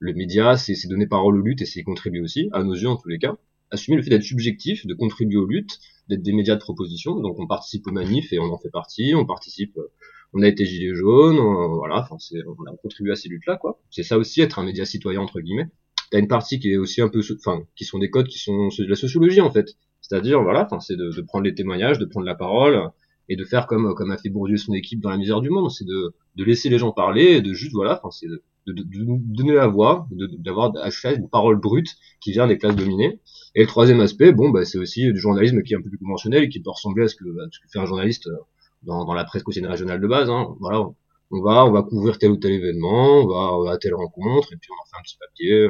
[0.00, 2.96] le média, c'est donner parole aux luttes et c'est contribuer aussi, à nos yeux en
[2.96, 3.36] tous les cas.
[3.70, 5.78] Assumer le fait d'être subjectif, de contribuer aux luttes,
[6.08, 7.20] d'être des médias de proposition.
[7.20, 9.14] Donc on participe aux manifs et on en fait partie.
[9.14, 9.90] On participe euh,
[10.32, 11.38] on a été gilets jaunes,
[11.76, 13.80] voilà, enfin, on a contribué à ces luttes-là, quoi.
[13.90, 15.68] C'est ça aussi être un média citoyen entre guillemets.
[16.10, 18.68] T'as une partie qui est aussi un peu, enfin, qui sont des codes qui sont
[18.68, 19.76] de la sociologie en fait.
[20.00, 22.90] C'est-à-dire, voilà, enfin, c'est de, de, prendre les témoignages, de prendre la parole
[23.28, 25.70] et de faire comme comme a fait Bourdieu son équipe dans la misère du monde,
[25.70, 28.28] c'est de, de laisser les gens parler et de juste, voilà, enfin, c'est
[28.72, 28.84] de,
[29.34, 33.20] donner la voix, d'avoir accès à une parole brute qui vient des classes dominées.
[33.54, 35.98] Et le troisième aspect, bon, bah, c'est aussi du journalisme qui est un peu plus
[35.98, 38.28] conventionnel et qui peut ressembler à ce que, ce que fait un journaliste
[38.82, 40.30] dans, dans la presse quotidienne régionale de base.
[40.30, 40.54] Hein.
[40.60, 40.84] Voilà,
[41.30, 43.94] on va, on va couvrir tel ou tel événement, on va, on va à telle
[43.94, 45.68] rencontre, et puis on en fait un petit papier.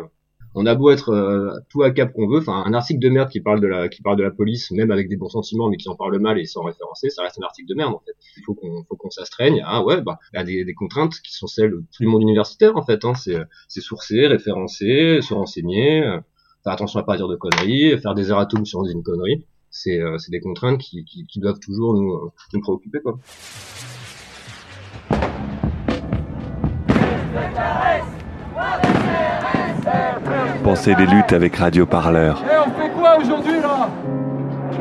[0.60, 3.30] On a beau être euh, tout à cap qu'on veut, enfin un article de merde
[3.30, 5.76] qui parle de la, qui parle de la police, même avec des bons sentiments, mais
[5.76, 8.16] qui en parle mal et sans référencer, ça reste un article de merde en fait.
[8.36, 9.62] Il faut qu'on, faut qu'on s'astreigne.
[9.64, 12.08] Ah ouais, bah il y a des, des, contraintes qui sont celles de tout le
[12.08, 13.04] monde universitaire en fait.
[13.04, 13.14] Hein.
[13.14, 16.18] C'est, c'est sourcer, référencer, se renseigner, euh,
[16.64, 19.44] faire attention à pas dire de conneries, faire des erratums sur une connerie.
[19.70, 23.16] C'est, euh, c'est des contraintes qui, qui, qui, doivent toujours nous, nous préoccuper quoi.
[30.68, 32.44] Pensez les luttes avec Radio Parleur.
[32.44, 33.88] Et on fait quoi aujourd'hui là?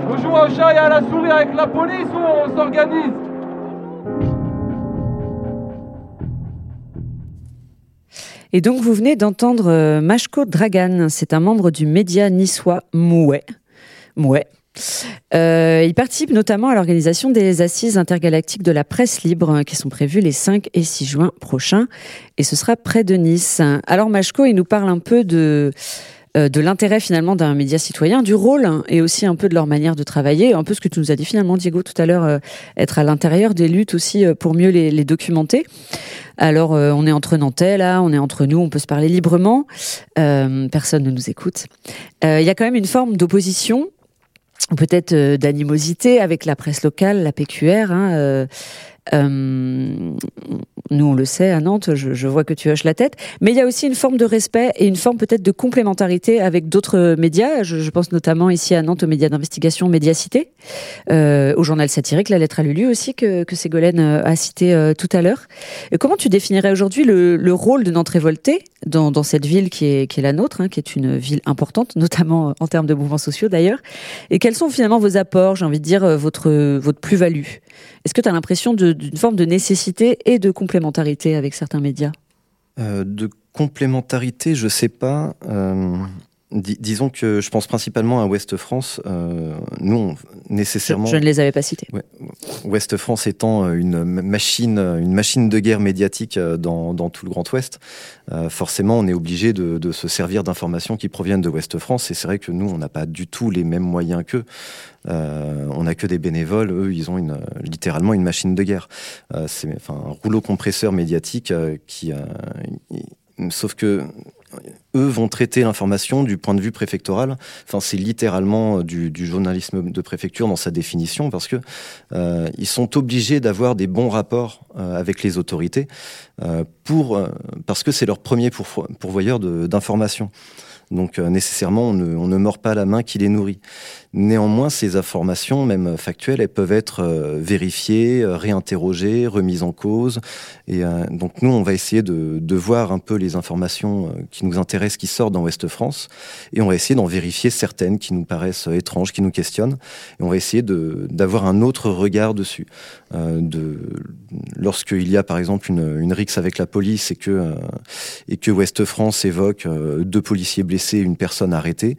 [0.10, 3.14] On joue au chat et à la souris avec la police ou on s'organise?
[8.52, 13.46] Et donc vous venez d'entendre euh, Mashko Dragan, c'est un membre du média niçois Mouet.
[14.18, 14.48] Mouet,
[15.34, 19.76] euh, il participe notamment à l'organisation des assises intergalactiques de la presse libre hein, qui
[19.76, 21.88] sont prévues les 5 et 6 juin prochains
[22.38, 23.62] et ce sera près de Nice.
[23.86, 25.72] Alors Machko, il nous parle un peu de
[26.36, 29.56] euh, de l'intérêt finalement d'un média citoyen, du rôle hein, et aussi un peu de
[29.56, 32.00] leur manière de travailler, un peu ce que tu nous as dit finalement Diego tout
[32.00, 32.40] à l'heure, euh,
[32.76, 35.66] être à l'intérieur des luttes aussi pour mieux les, les documenter.
[36.38, 39.66] Alors on est entre Nantais là, on est entre nous, on peut se parler librement,
[40.14, 41.66] personne ne nous écoute.
[42.22, 43.88] Il y a quand même une forme d'opposition
[44.76, 47.92] peut-être euh, d'animosité avec la presse locale, la PQR.
[47.92, 48.48] Hein,
[49.14, 50.12] euh,
[50.90, 53.58] nous, on le sait à Nantes, je, vois que tu hoches la tête, mais il
[53.58, 57.16] y a aussi une forme de respect et une forme peut-être de complémentarité avec d'autres
[57.18, 57.64] médias.
[57.64, 60.52] Je, pense notamment ici à Nantes aux médias d'investigation Médiacité,
[61.12, 64.94] euh, au journal satirique La Lettre à Lulu aussi que, Ségolène euh, a cité euh,
[64.94, 65.48] tout à l'heure.
[66.00, 70.18] Comment tu définirais aujourd'hui le, le, rôle de Nantes révoltée dans, cette ville qui est,
[70.18, 73.80] la nôtre, hein, qui est une ville importante, notamment en termes de mouvements sociaux d'ailleurs?
[74.30, 77.46] Et quels sont finalement vos apports, j'ai envie de dire, votre plus-value?
[78.06, 82.12] Est-ce que tu as l'impression d'une forme de nécessité et de complémentarité avec certains médias?
[82.80, 85.36] Euh, De complémentarité, je sais pas.
[85.48, 85.98] Euh,
[86.52, 89.02] disons que je pense principalement à Ouest France.
[89.06, 90.16] Euh, nous,
[90.50, 91.08] nécessairement.
[91.08, 91.88] Je, ne les avais pas cités.
[92.64, 97.52] Ouest France étant une machine, une machine de guerre médiatique dans, dans tout le Grand
[97.52, 97.80] Ouest,
[98.50, 102.12] forcément, on est obligé de, de se servir d'informations qui proviennent de Ouest France.
[102.12, 104.46] Et c'est vrai que nous, on n'a pas du tout les mêmes moyens qu'eux.
[105.08, 108.90] Euh, on n'a que des bénévoles, eux, ils ont une, littéralement une machine de guerre.
[109.34, 112.12] Euh, c'est enfin, un rouleau compresseur médiatique euh, qui...
[113.50, 114.04] sauf que
[114.96, 117.38] eux vont traiter l'information du point de vue préfectoral.
[117.80, 121.58] C'est littéralement du, journalisme de préfecture dans sa définition, parce que
[122.58, 125.88] ils sont obligés d'avoir des bons rapports avec les autorités
[127.66, 128.50] parce que c'est leur premier
[129.00, 130.32] pourvoyeur d'informations.
[130.92, 133.60] Donc nécessairement, on ne, on mord pas la main qui les nourrit.
[134.14, 140.22] Néanmoins, ces informations, même factuelles, elles peuvent être euh, vérifiées, euh, réinterrogées, remises en cause.
[140.68, 144.58] Et euh, donc nous, on va essayer de, voir un peu les informations qui nous
[144.58, 146.08] intéressent, qui sortent dans Ouest France,
[146.54, 149.78] et on va essayer d'en vérifier certaines qui nous paraissent étranges, qui nous questionnent,
[150.20, 152.66] et on va essayer d'avoir un autre regard dessus.
[153.14, 153.78] Euh, de,
[154.56, 157.54] lorsqu'il y a par exemple une, une rixe avec la police et que,
[158.28, 161.98] et que Ouest France évoque deux policiers blessés, une personne arrêtée,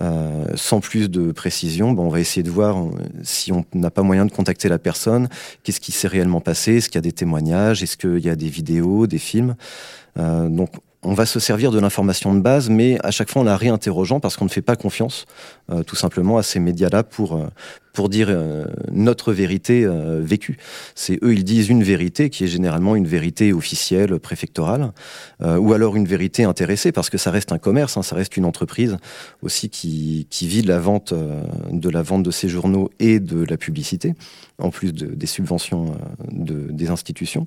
[0.00, 2.76] euh, sans plus de précision, bon, on va essayer de voir
[3.22, 5.28] si on n'a pas moyen de contacter la personne,
[5.62, 8.36] qu'est-ce qui s'est réellement passé, est-ce qu'il y a des témoignages, est-ce qu'il y a
[8.36, 9.56] des vidéos, des films.
[10.18, 10.70] Euh, donc
[11.02, 14.20] on va se servir de l'information de base, mais à chaque fois en la réinterrogeant
[14.20, 15.26] parce qu'on ne fait pas confiance
[15.70, 17.40] euh, tout simplement à ces médias-là pour,
[17.92, 19.86] pour dire euh, notre vérité
[20.20, 20.58] vécue.
[20.94, 24.92] C'est eux, ils disent une vérité qui est généralement une vérité officielle, préfectorale,
[25.40, 28.44] ou alors une vérité intéressée parce que ça reste un commerce, hein, ça reste une
[28.44, 28.96] entreprise
[29.42, 31.14] aussi qui, qui vit de la vente
[31.70, 34.14] de la vente de ces journaux et de la publicité,
[34.58, 35.96] en plus de, des subventions
[36.30, 37.46] de, des institutions.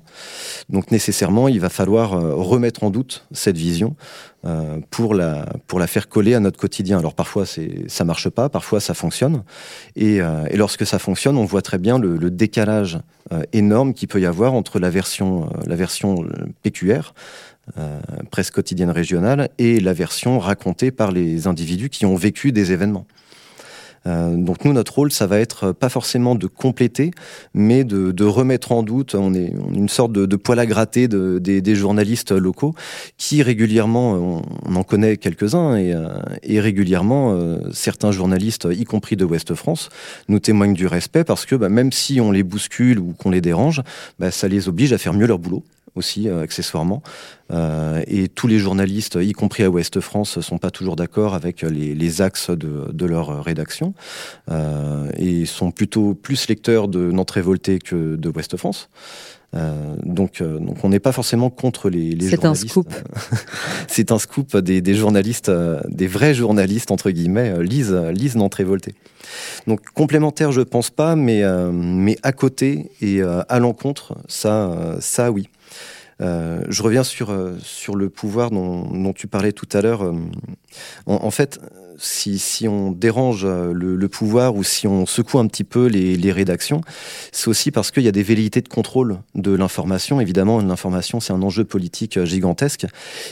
[0.68, 3.96] Donc nécessairement, il va falloir remettre en doute cette vision
[4.44, 6.98] euh, pour la pour la faire coller à notre quotidien.
[6.98, 9.44] Alors parfois ça marche pas, parfois ça fonctionne,
[9.94, 12.98] et, euh, et lorsque ça fonctionne, on voit très bien le, le décalage
[13.30, 16.26] euh, énorme qu'il peut y avoir entre la version la version
[16.62, 17.14] PQR.
[18.32, 23.06] presse quotidienne régionale et la version racontée par les individus qui ont vécu des événements.
[24.06, 27.12] Euh, donc nous, notre rôle, ça va être pas forcément de compléter,
[27.54, 29.14] mais de, remettre en doute.
[29.14, 32.74] On est, une sorte de, de, poil à gratter de, des, journalistes locaux
[33.18, 36.08] qui régulièrement, on, on en connaît quelques-uns, et, euh,
[36.42, 39.88] et, régulièrement, euh, certains journalistes, y compris de Ouest France,
[40.28, 43.40] nous témoignent du respect parce que bah, même si on les bouscule ou qu'on les
[43.40, 43.82] dérange,
[44.18, 45.62] bah, ça les oblige à faire mieux leur boulot
[45.94, 47.02] aussi euh, accessoirement.
[47.50, 51.62] Euh, et tous les journalistes, y compris à Ouest France, sont pas toujours d'accord avec
[51.62, 53.94] les, les, axes de, de, leur rédaction
[54.50, 58.88] euh, et sont plutôt plus lecteurs de Nantes Révolté que de Ouest France.
[59.54, 62.92] Euh, donc, euh, donc on n'est pas forcément contre les, les C'est un scoop.
[63.86, 68.54] C'est un scoop des, des journalistes, euh, des vrais journalistes entre guillemets, lisent, lisent Nantes
[68.54, 68.94] Révolté.
[69.66, 75.48] Donc complémentaire, je pense pas, mais mais à côté et à l'encontre, ça, ça oui.
[76.22, 80.02] Euh, je reviens sur, sur le pouvoir dont, tu parlais tout à l'heure.
[81.06, 81.60] En, en, fait,
[81.98, 86.80] si, on dérange le, le, pouvoir ou si on secoue un petit peu les, rédactions,
[87.32, 90.20] c'est aussi parce qu'il y a des velléités de contrôle de l'information.
[90.20, 92.86] Évidemment, l'information, c'est un enjeu politique gigantesque.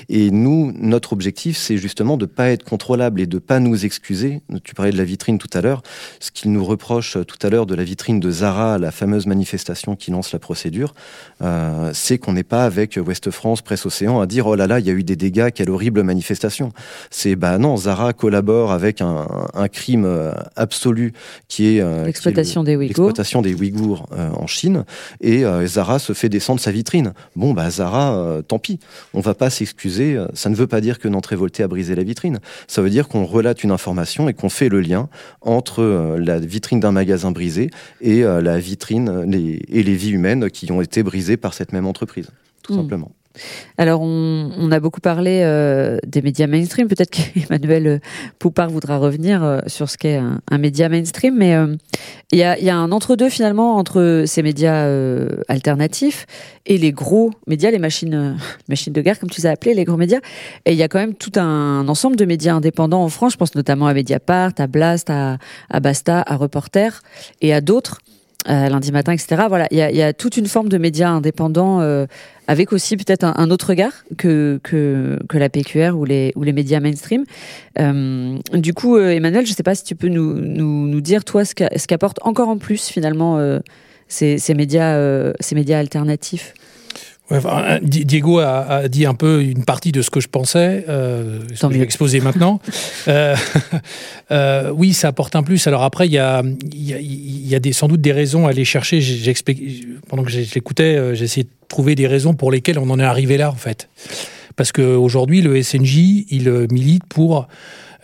[0.09, 3.61] Et nous, notre objectif, c'est justement de ne pas être contrôlable et de ne pas
[3.61, 4.42] nous excuser.
[4.64, 5.83] Tu parlais de la vitrine tout à l'heure.
[6.20, 9.96] Ce qu'il nous reproche tout à l'heure de la vitrine de Zara, la fameuse manifestation
[9.96, 10.94] qui lance la procédure,
[11.42, 14.81] euh, c'est qu'on n'est pas avec Ouest France, Presse Océan, à dire oh là là,
[14.81, 16.73] il y a eu des dégâts, quelle horrible manifestation.
[17.11, 20.07] C'est bah non, Zara collabore avec un, un crime
[20.57, 21.12] absolu
[21.49, 24.85] qui est euh, l'exploitation des Ouïghours, l'exploitation des Ouïghours euh, en Chine,
[25.20, 27.12] et euh, Zara se fait descendre sa vitrine.
[27.37, 28.79] Bon bah Zara, euh, tant pis,
[29.14, 30.18] on va pas s'excuser.
[30.35, 32.40] Ça ne veut pas dire que Nantes Révolté a brisé la vitrine.
[32.66, 35.09] Ça veut dire qu'on relate une information et qu'on fait le lien
[35.40, 37.70] entre euh, la vitrine d'un magasin brisé
[38.01, 41.87] et la vitrine les, et les vies humaines qui ont été brisées par cette même
[41.87, 42.29] entreprise,
[42.62, 42.77] tout mmh.
[42.77, 43.12] simplement.
[43.79, 46.88] Alors, on, a beaucoup parlé euh, des médias mainstream.
[46.88, 48.01] Peut-être qu'Emmanuel
[48.38, 51.51] Poupard voudra revenir euh, sur ce qu'est un, média mainstream, mais
[52.33, 56.27] il euh, y, a, un entre-deux finalement entre ces médias euh, alternatifs
[56.66, 58.37] et les gros médias, les machines,
[58.69, 60.21] de guerre, comme tu les as appelés, les gros médias.
[60.66, 63.33] Et il y a quand même tout un ensemble de médias indépendants en France.
[63.33, 65.38] Je pense notamment à Mediapart, à Blast, à,
[65.71, 67.03] à Basta, à Reporter
[67.40, 68.01] et à d'autres.
[68.48, 69.42] Euh, lundi matin, etc.
[69.48, 72.07] Voilà, il y a, y a, toute une forme de médias indépendants euh,
[72.48, 76.53] avec aussi peut-être un, autre regard que, que, que la PQR ou les, ou les
[76.53, 77.24] médias mainstream.
[77.79, 81.00] Euh, du coup, euh, Emmanuel, je ne sais pas si tu peux nous, nous, nous
[81.03, 83.59] dire, toi, ce qu'apporte encore en plus, finalement, euh,
[84.09, 84.98] ces, ces, médias,
[85.40, 86.55] ces médias alternatifs.
[87.31, 91.40] Enfin, Diego a, a, dit un peu une partie de ce que je pensais, euh,
[91.55, 92.61] ce que je vais exposer maintenant.
[93.09, 93.37] euh,
[94.31, 95.66] euh, oui, ça apporte un plus.
[95.66, 98.51] Alors après, il y a, y a, y a des, sans doute des raisons à
[98.51, 99.01] aller chercher.
[100.09, 103.37] Pendant que j'écoutais, j'ai essayé de trouver des raisons pour lesquelles on en est arrivé
[103.37, 103.88] là, en fait.
[104.57, 107.47] Parce qu'aujourd'hui, le SNJ, il milite pour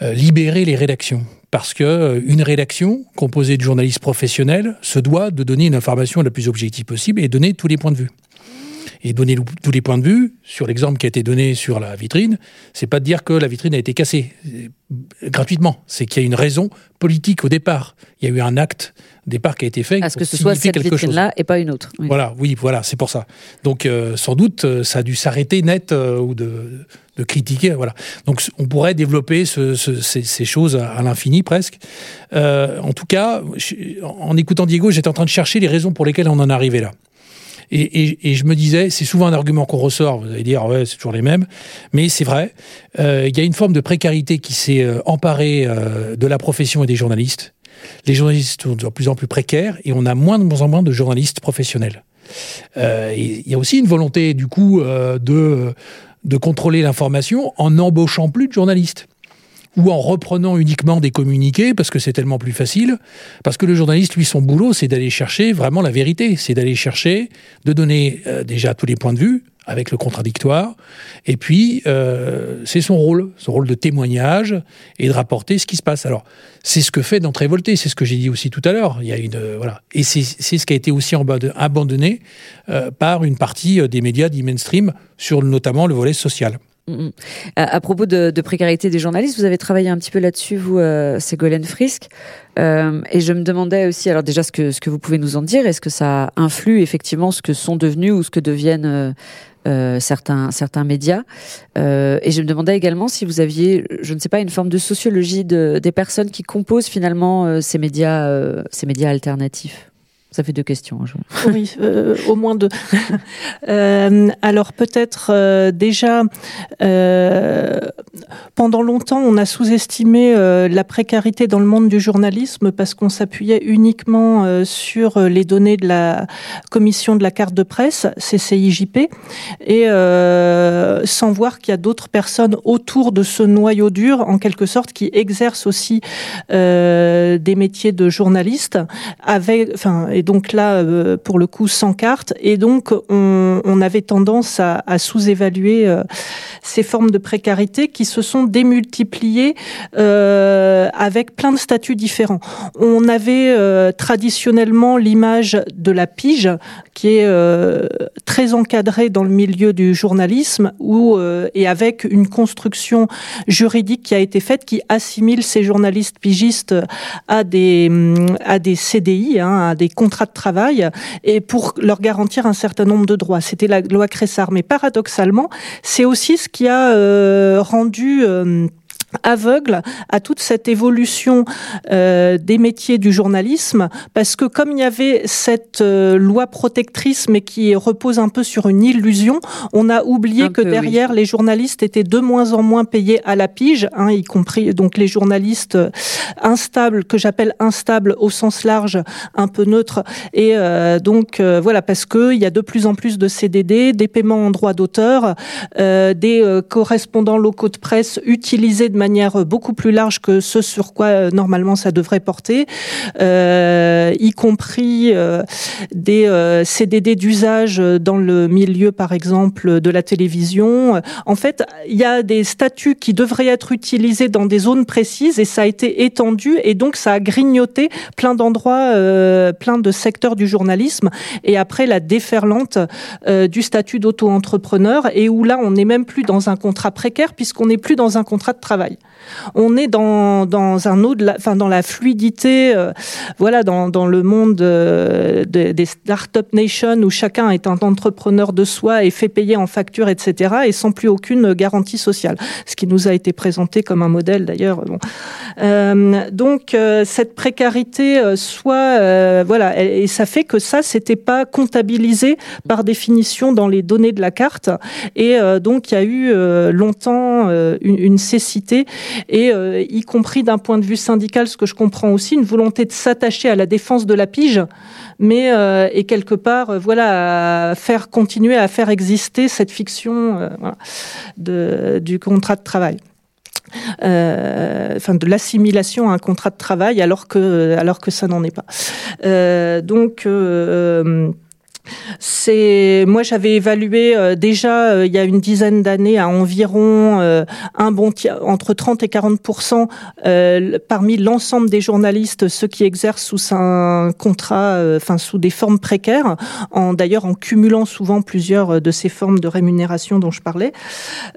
[0.03, 5.31] euh, libérer les rédactions parce que euh, une rédaction composée de journalistes professionnels se doit
[5.31, 8.11] de donner une information la plus objective possible et donner tous les points de vue
[9.07, 11.95] et donner tous les points de vue sur l'exemple qui a été donné sur la
[11.95, 12.39] vitrine,
[12.73, 14.33] c'est pas de dire que la vitrine a été cassée
[15.23, 17.97] gratuitement, c'est qu'il y a une raison politique au départ.
[18.21, 18.95] Il y a eu un acte
[19.27, 20.03] au départ qui a été fait.
[20.03, 21.91] À ce que ce soit cette vitrine-là et pas une autre.
[21.99, 22.07] Oui.
[22.09, 23.27] Voilà, oui, voilà, c'est pour ça.
[23.65, 27.71] Donc euh, sans doute, euh, ça a dû s'arrêter net euh, ou de, de, critiquer.
[27.71, 27.95] Voilà.
[28.27, 31.79] Donc on pourrait développer ce, ce, ces, ces, choses à, à l'infini presque.
[32.33, 35.93] Euh, en tout cas, je, en écoutant Diego, j'étais en train de chercher les raisons
[35.93, 36.93] pour lesquelles on en arrivé là.
[37.71, 40.65] Et, et, et, je me disais, c'est souvent un argument qu'on ressort, vous allez dire,
[40.67, 41.47] ouais, c'est toujours les mêmes,
[41.93, 42.55] mais c'est vrai,
[42.99, 46.39] euh, il y a une forme de précarité qui s'est euh, emparée euh, de la
[46.39, 47.55] profession et des journalistes.
[48.07, 50.69] Les journalistes sont de plus en plus précaires et on a moins de moins en
[50.69, 52.05] moins de journalistes professionnels.
[52.77, 55.75] Euh, il y a aussi une volonté, du coup, de,
[56.25, 59.07] de contrôler l'information en n'embauchant plus de journalistes
[59.77, 62.99] ou en reprenant uniquement des communiqués parce que c'est tellement plus facile.
[63.45, 66.37] Parce que le journaliste, lui, son boulot, c'est d'aller chercher vraiment la vérité.
[66.37, 67.29] C'est d'aller chercher,
[67.65, 70.77] de donner euh, déjà tous les points de vue avec le contradictoire.
[71.27, 74.55] Et puis, euh, c'est son rôle, son rôle de témoignage
[74.99, 76.07] et de rapporter ce qui se passe.
[76.07, 76.25] Alors,
[76.63, 78.99] c'est ce que fait d'entrée Révolté, c'est ce que j'ai dit aussi tout à l'heure.
[79.01, 81.15] Il y a une euh, voilà, et c'est ce qui a été aussi
[81.55, 82.21] abandonné
[82.69, 86.59] euh, par une partie euh, des médias dits mainstream sur notamment le volet social.
[86.89, 87.09] Mmh.
[87.57, 90.57] À, à, propos de, de, précarité des journalistes, vous avez travaillé un petit peu là-dessus,
[90.57, 92.09] vous, euh, Ségolène Frisk.
[92.61, 95.37] Euh, et je me demandais aussi, alors déjà, ce que, ce que vous pouvez nous
[95.37, 95.67] en dire.
[95.67, 99.13] Est-ce que ça influe effectivement ce que sont devenus ou ce que deviennent euh,
[99.67, 101.23] euh, certains, certains médias?
[101.77, 104.69] Euh, Et je me demandais également si vous aviez, je ne sais pas, une forme
[104.69, 108.31] de sociologie de, des personnes qui composent finalement euh, ces, médias,
[108.71, 109.91] ces médias alternatifs
[110.37, 110.99] Ça fait deux questions.
[111.47, 112.69] Oui, euh, au moins deux.
[113.69, 116.25] euh, alors peut-être euh, déjà,
[118.55, 120.35] pendant longtemps, on a sous-estimé
[120.69, 125.89] la précarité dans le monde du journalisme parce qu'on s'appuyait uniquement sur les données de
[125.89, 126.27] la
[126.71, 129.09] commission de la carte de presse, CCIJP,
[129.67, 129.87] et
[131.07, 134.93] sans voir qu'il y a d'autres personnes autour de ce noyau dur, en quelque sorte,
[134.93, 136.03] qui exercent aussi
[136.51, 138.79] des métiers de journaliste,
[139.23, 142.35] avec, enfin, et donc là, euh, pour le coup, sans carte.
[142.41, 146.03] Et donc, on, avait tendance à, à sous-évaluer euh,
[146.63, 149.55] ces formes de précarité qui se sont démultipliées
[149.97, 152.41] euh, avec plein de statuts différents.
[152.79, 153.55] On avait
[153.93, 156.51] traditionnellement l'image de la pige,
[156.95, 157.27] qui est
[158.37, 163.09] très encadrée dans le milieu du journalisme, où, euh, et avec une construction
[163.49, 166.75] juridique qui a été faite, qui assimile ces journalistes pigistes
[167.29, 167.91] à des,
[168.45, 170.91] à des CDI, hein, à des contrats de travail,
[171.25, 173.41] et pour leur garantir un certain nombre de droits.
[173.41, 174.53] C'était la loi Cressard.
[174.53, 175.49] Mais paradoxalement,
[175.83, 178.67] c'est aussi ce qui a euh, rendu euh,
[179.23, 181.45] aveugle à toute cette évolution
[181.91, 187.29] euh, des métiers du journalisme parce que comme il y avait cette euh, loi protectrice
[187.29, 189.41] mais qui repose un peu sur une illusion,
[189.73, 193.21] on a oublié Un que peu, derrière les journalistes étaient de moins en moins payés
[193.25, 195.91] à la pige, hein, y compris donc les journalistes euh,
[196.43, 198.99] instables que j'appelle instables au sens large,
[199.35, 200.03] un peu neutres.
[200.33, 203.29] Et euh, donc euh, voilà parce que il y a de plus en plus de
[203.29, 205.35] CDD, des paiements en droit d'auteur,
[205.79, 210.63] euh, des euh, correspondants locaux de presse utilisés de manière beaucoup plus large que ce
[210.63, 212.67] sur quoi euh, normalement ça devrait porter,
[213.21, 215.43] euh, y compris euh,
[215.95, 221.03] des euh, CDD d'usage dans le milieu, par exemple, de la télévision.
[221.27, 225.39] En fait, il y a des statuts qui devraient être utilisés dans des zones précises
[225.39, 229.91] et ça a été étendu et donc ça a grignoté plein d'endroits, euh, plein de
[229.91, 231.11] secteurs du journalisme.
[231.45, 232.79] Et après, la déferlante
[233.27, 237.35] euh, du statut d'auto-entrepreneur et où là, on n'est même plus dans un contrat précaire
[237.35, 238.96] puisqu'on n'est plus dans un contrat de travail.
[239.55, 241.05] On est dans, dans un
[241.37, 242.93] enfin dans la fluidité, euh,
[243.39, 248.53] voilà, dans, dans le monde euh, de- des start-up nation où chacun est un entrepreneur
[248.53, 250.55] de soi et fait payer en facture, etc.
[250.67, 252.37] et sans plus aucune garantie sociale.
[252.67, 254.85] Ce qui nous a été présenté comme un modèle d'ailleurs.
[254.85, 254.99] Bon.
[255.63, 260.83] Euh, donc euh, cette précarité, euh, soit euh, voilà, et, et ça fait que ça
[260.83, 262.37] c'était pas comptabilisé
[262.69, 264.71] par définition dans les données de la carte,
[265.15, 266.33] et donc il y a eu
[266.73, 267.49] longtemps
[267.81, 268.87] une, une cécité
[269.29, 272.45] et euh, y compris d'un point de vue syndical, ce que je comprends aussi, une
[272.45, 274.63] volonté de s'attacher à la défense de la pige,
[275.19, 280.39] mais euh, et quelque part, euh, voilà, à faire continuer à faire exister cette fiction
[280.39, 282.99] euh, voilà, du contrat de travail.
[284.05, 288.45] Euh, enfin de l'assimilation à un contrat de travail alors que alors que ça n'en
[288.45, 288.65] est pas.
[289.25, 291.33] Euh, donc euh,
[292.19, 297.21] c'est moi j'avais évalué euh, déjà euh, il y a une dizaine d'années à environ
[297.21, 298.13] euh, un bon
[298.43, 299.41] entre 30 et 40
[300.27, 305.51] euh, parmi l'ensemble des journalistes ceux qui exercent sous un contrat euh, enfin sous des
[305.51, 306.37] formes précaires
[306.71, 310.73] en d'ailleurs en cumulant souvent plusieurs euh, de ces formes de rémunération dont je parlais.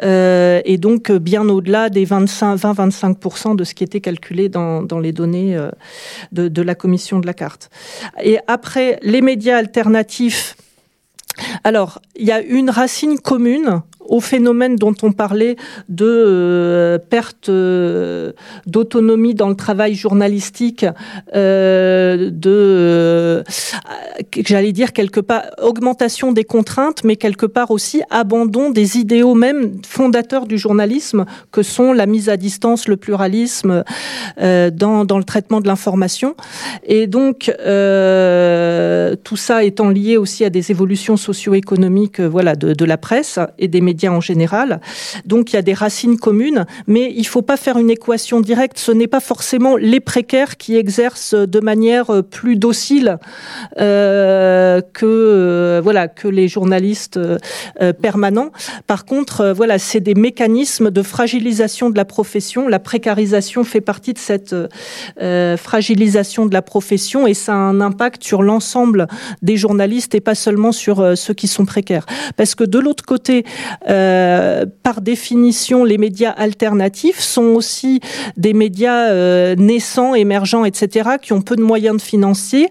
[0.02, 5.00] Et donc bien au-delà des 25 20 25% de ce qui était calculé dans, dans
[5.00, 5.58] les données
[6.32, 7.70] de, de la commission de la carte.
[8.24, 10.39] Et après les médias alternatifs
[11.64, 15.55] alors, il y a une racine commune au phénomène dont on parlait
[15.88, 18.34] de euh, perte euh,
[18.66, 20.86] d'autonomie dans le travail journalistique,
[21.36, 23.43] euh, de,
[24.45, 29.80] j'allais dire quelque part, augmentation des contraintes, mais quelque part aussi abandon des idéaux même
[29.88, 33.84] fondateurs du journalisme, que sont la mise à distance, le pluralisme
[34.38, 36.36] dans, dans le traitement de l'information.
[36.86, 37.45] Et donc,
[39.24, 43.82] tout ça étant lié aussi à des évolutions socio-économiques voilà, de la presse et des
[43.82, 44.80] médias en général.
[45.26, 48.78] Donc il y a des racines communes, mais il faut pas faire une équation directe.
[48.78, 53.18] Ce n'est pas forcément les précaires qui exercent de manière euh, plus docile
[53.80, 57.20] euh, que euh, voilà que les journalistes
[58.02, 58.52] permanents.
[58.88, 62.68] Par contre, voilà, c'est des mécanismes de fragilisation de la profession.
[62.68, 64.56] La précarisation fait partie de cette
[65.58, 69.08] fragilisation de la profession et ça a un impact sur l'ensemble
[69.41, 72.06] des journalistes et pas seulement sur ceux qui sont précaires.
[72.36, 73.45] Parce que de l'autre côté,
[73.86, 78.00] par définition, les médias alternatifs sont aussi
[78.38, 82.70] des médias naissants, émergents, etc., qui ont peu de moyens financiers,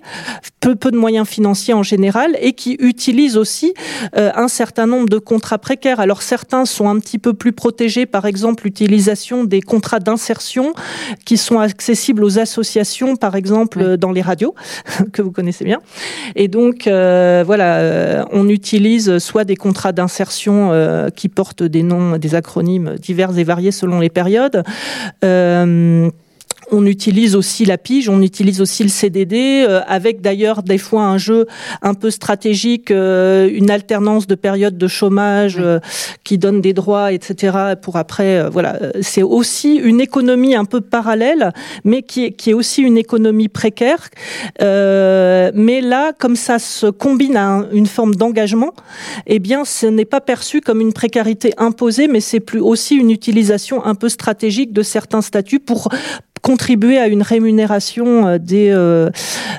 [0.61, 3.75] peu, peu de moyens financiers en général, et qui utilisent aussi
[4.15, 6.01] un certain nombre de contrats précaires.
[6.01, 10.73] Alors certains sont un petit peu plus protégés, par exemple l'utilisation des contrats d'insertion
[11.25, 14.55] qui sont accessibles aux associations, par exemple dans les radios
[15.13, 15.81] que vous connaissez bien.
[16.37, 21.83] Et donc euh, voilà, euh, on utilise soit des contrats d'insertion euh, qui portent des
[21.83, 24.63] noms, des acronymes divers et variés selon les périodes.
[26.71, 31.05] On utilise aussi la pige, on utilise aussi le CDD, euh, avec d'ailleurs des fois
[31.05, 31.47] un jeu
[31.81, 35.79] un peu stratégique, euh, une alternance de périodes de chômage euh,
[36.25, 37.75] qui donne des droits, etc.
[37.81, 41.53] Pour après, voilà, c'est aussi une économie un peu parallèle,
[41.85, 44.09] mais qui est, qui est aussi une économie précaire.
[44.61, 48.75] mais là, comme ça se combine à une forme d'engagement,
[49.27, 53.11] eh bien, ce n'est pas perçu comme une précarité imposée, mais c'est plus aussi une
[53.11, 55.89] utilisation un peu stratégique de certains statuts pour
[56.59, 59.11] contribuer à une rémunération euh, des euh,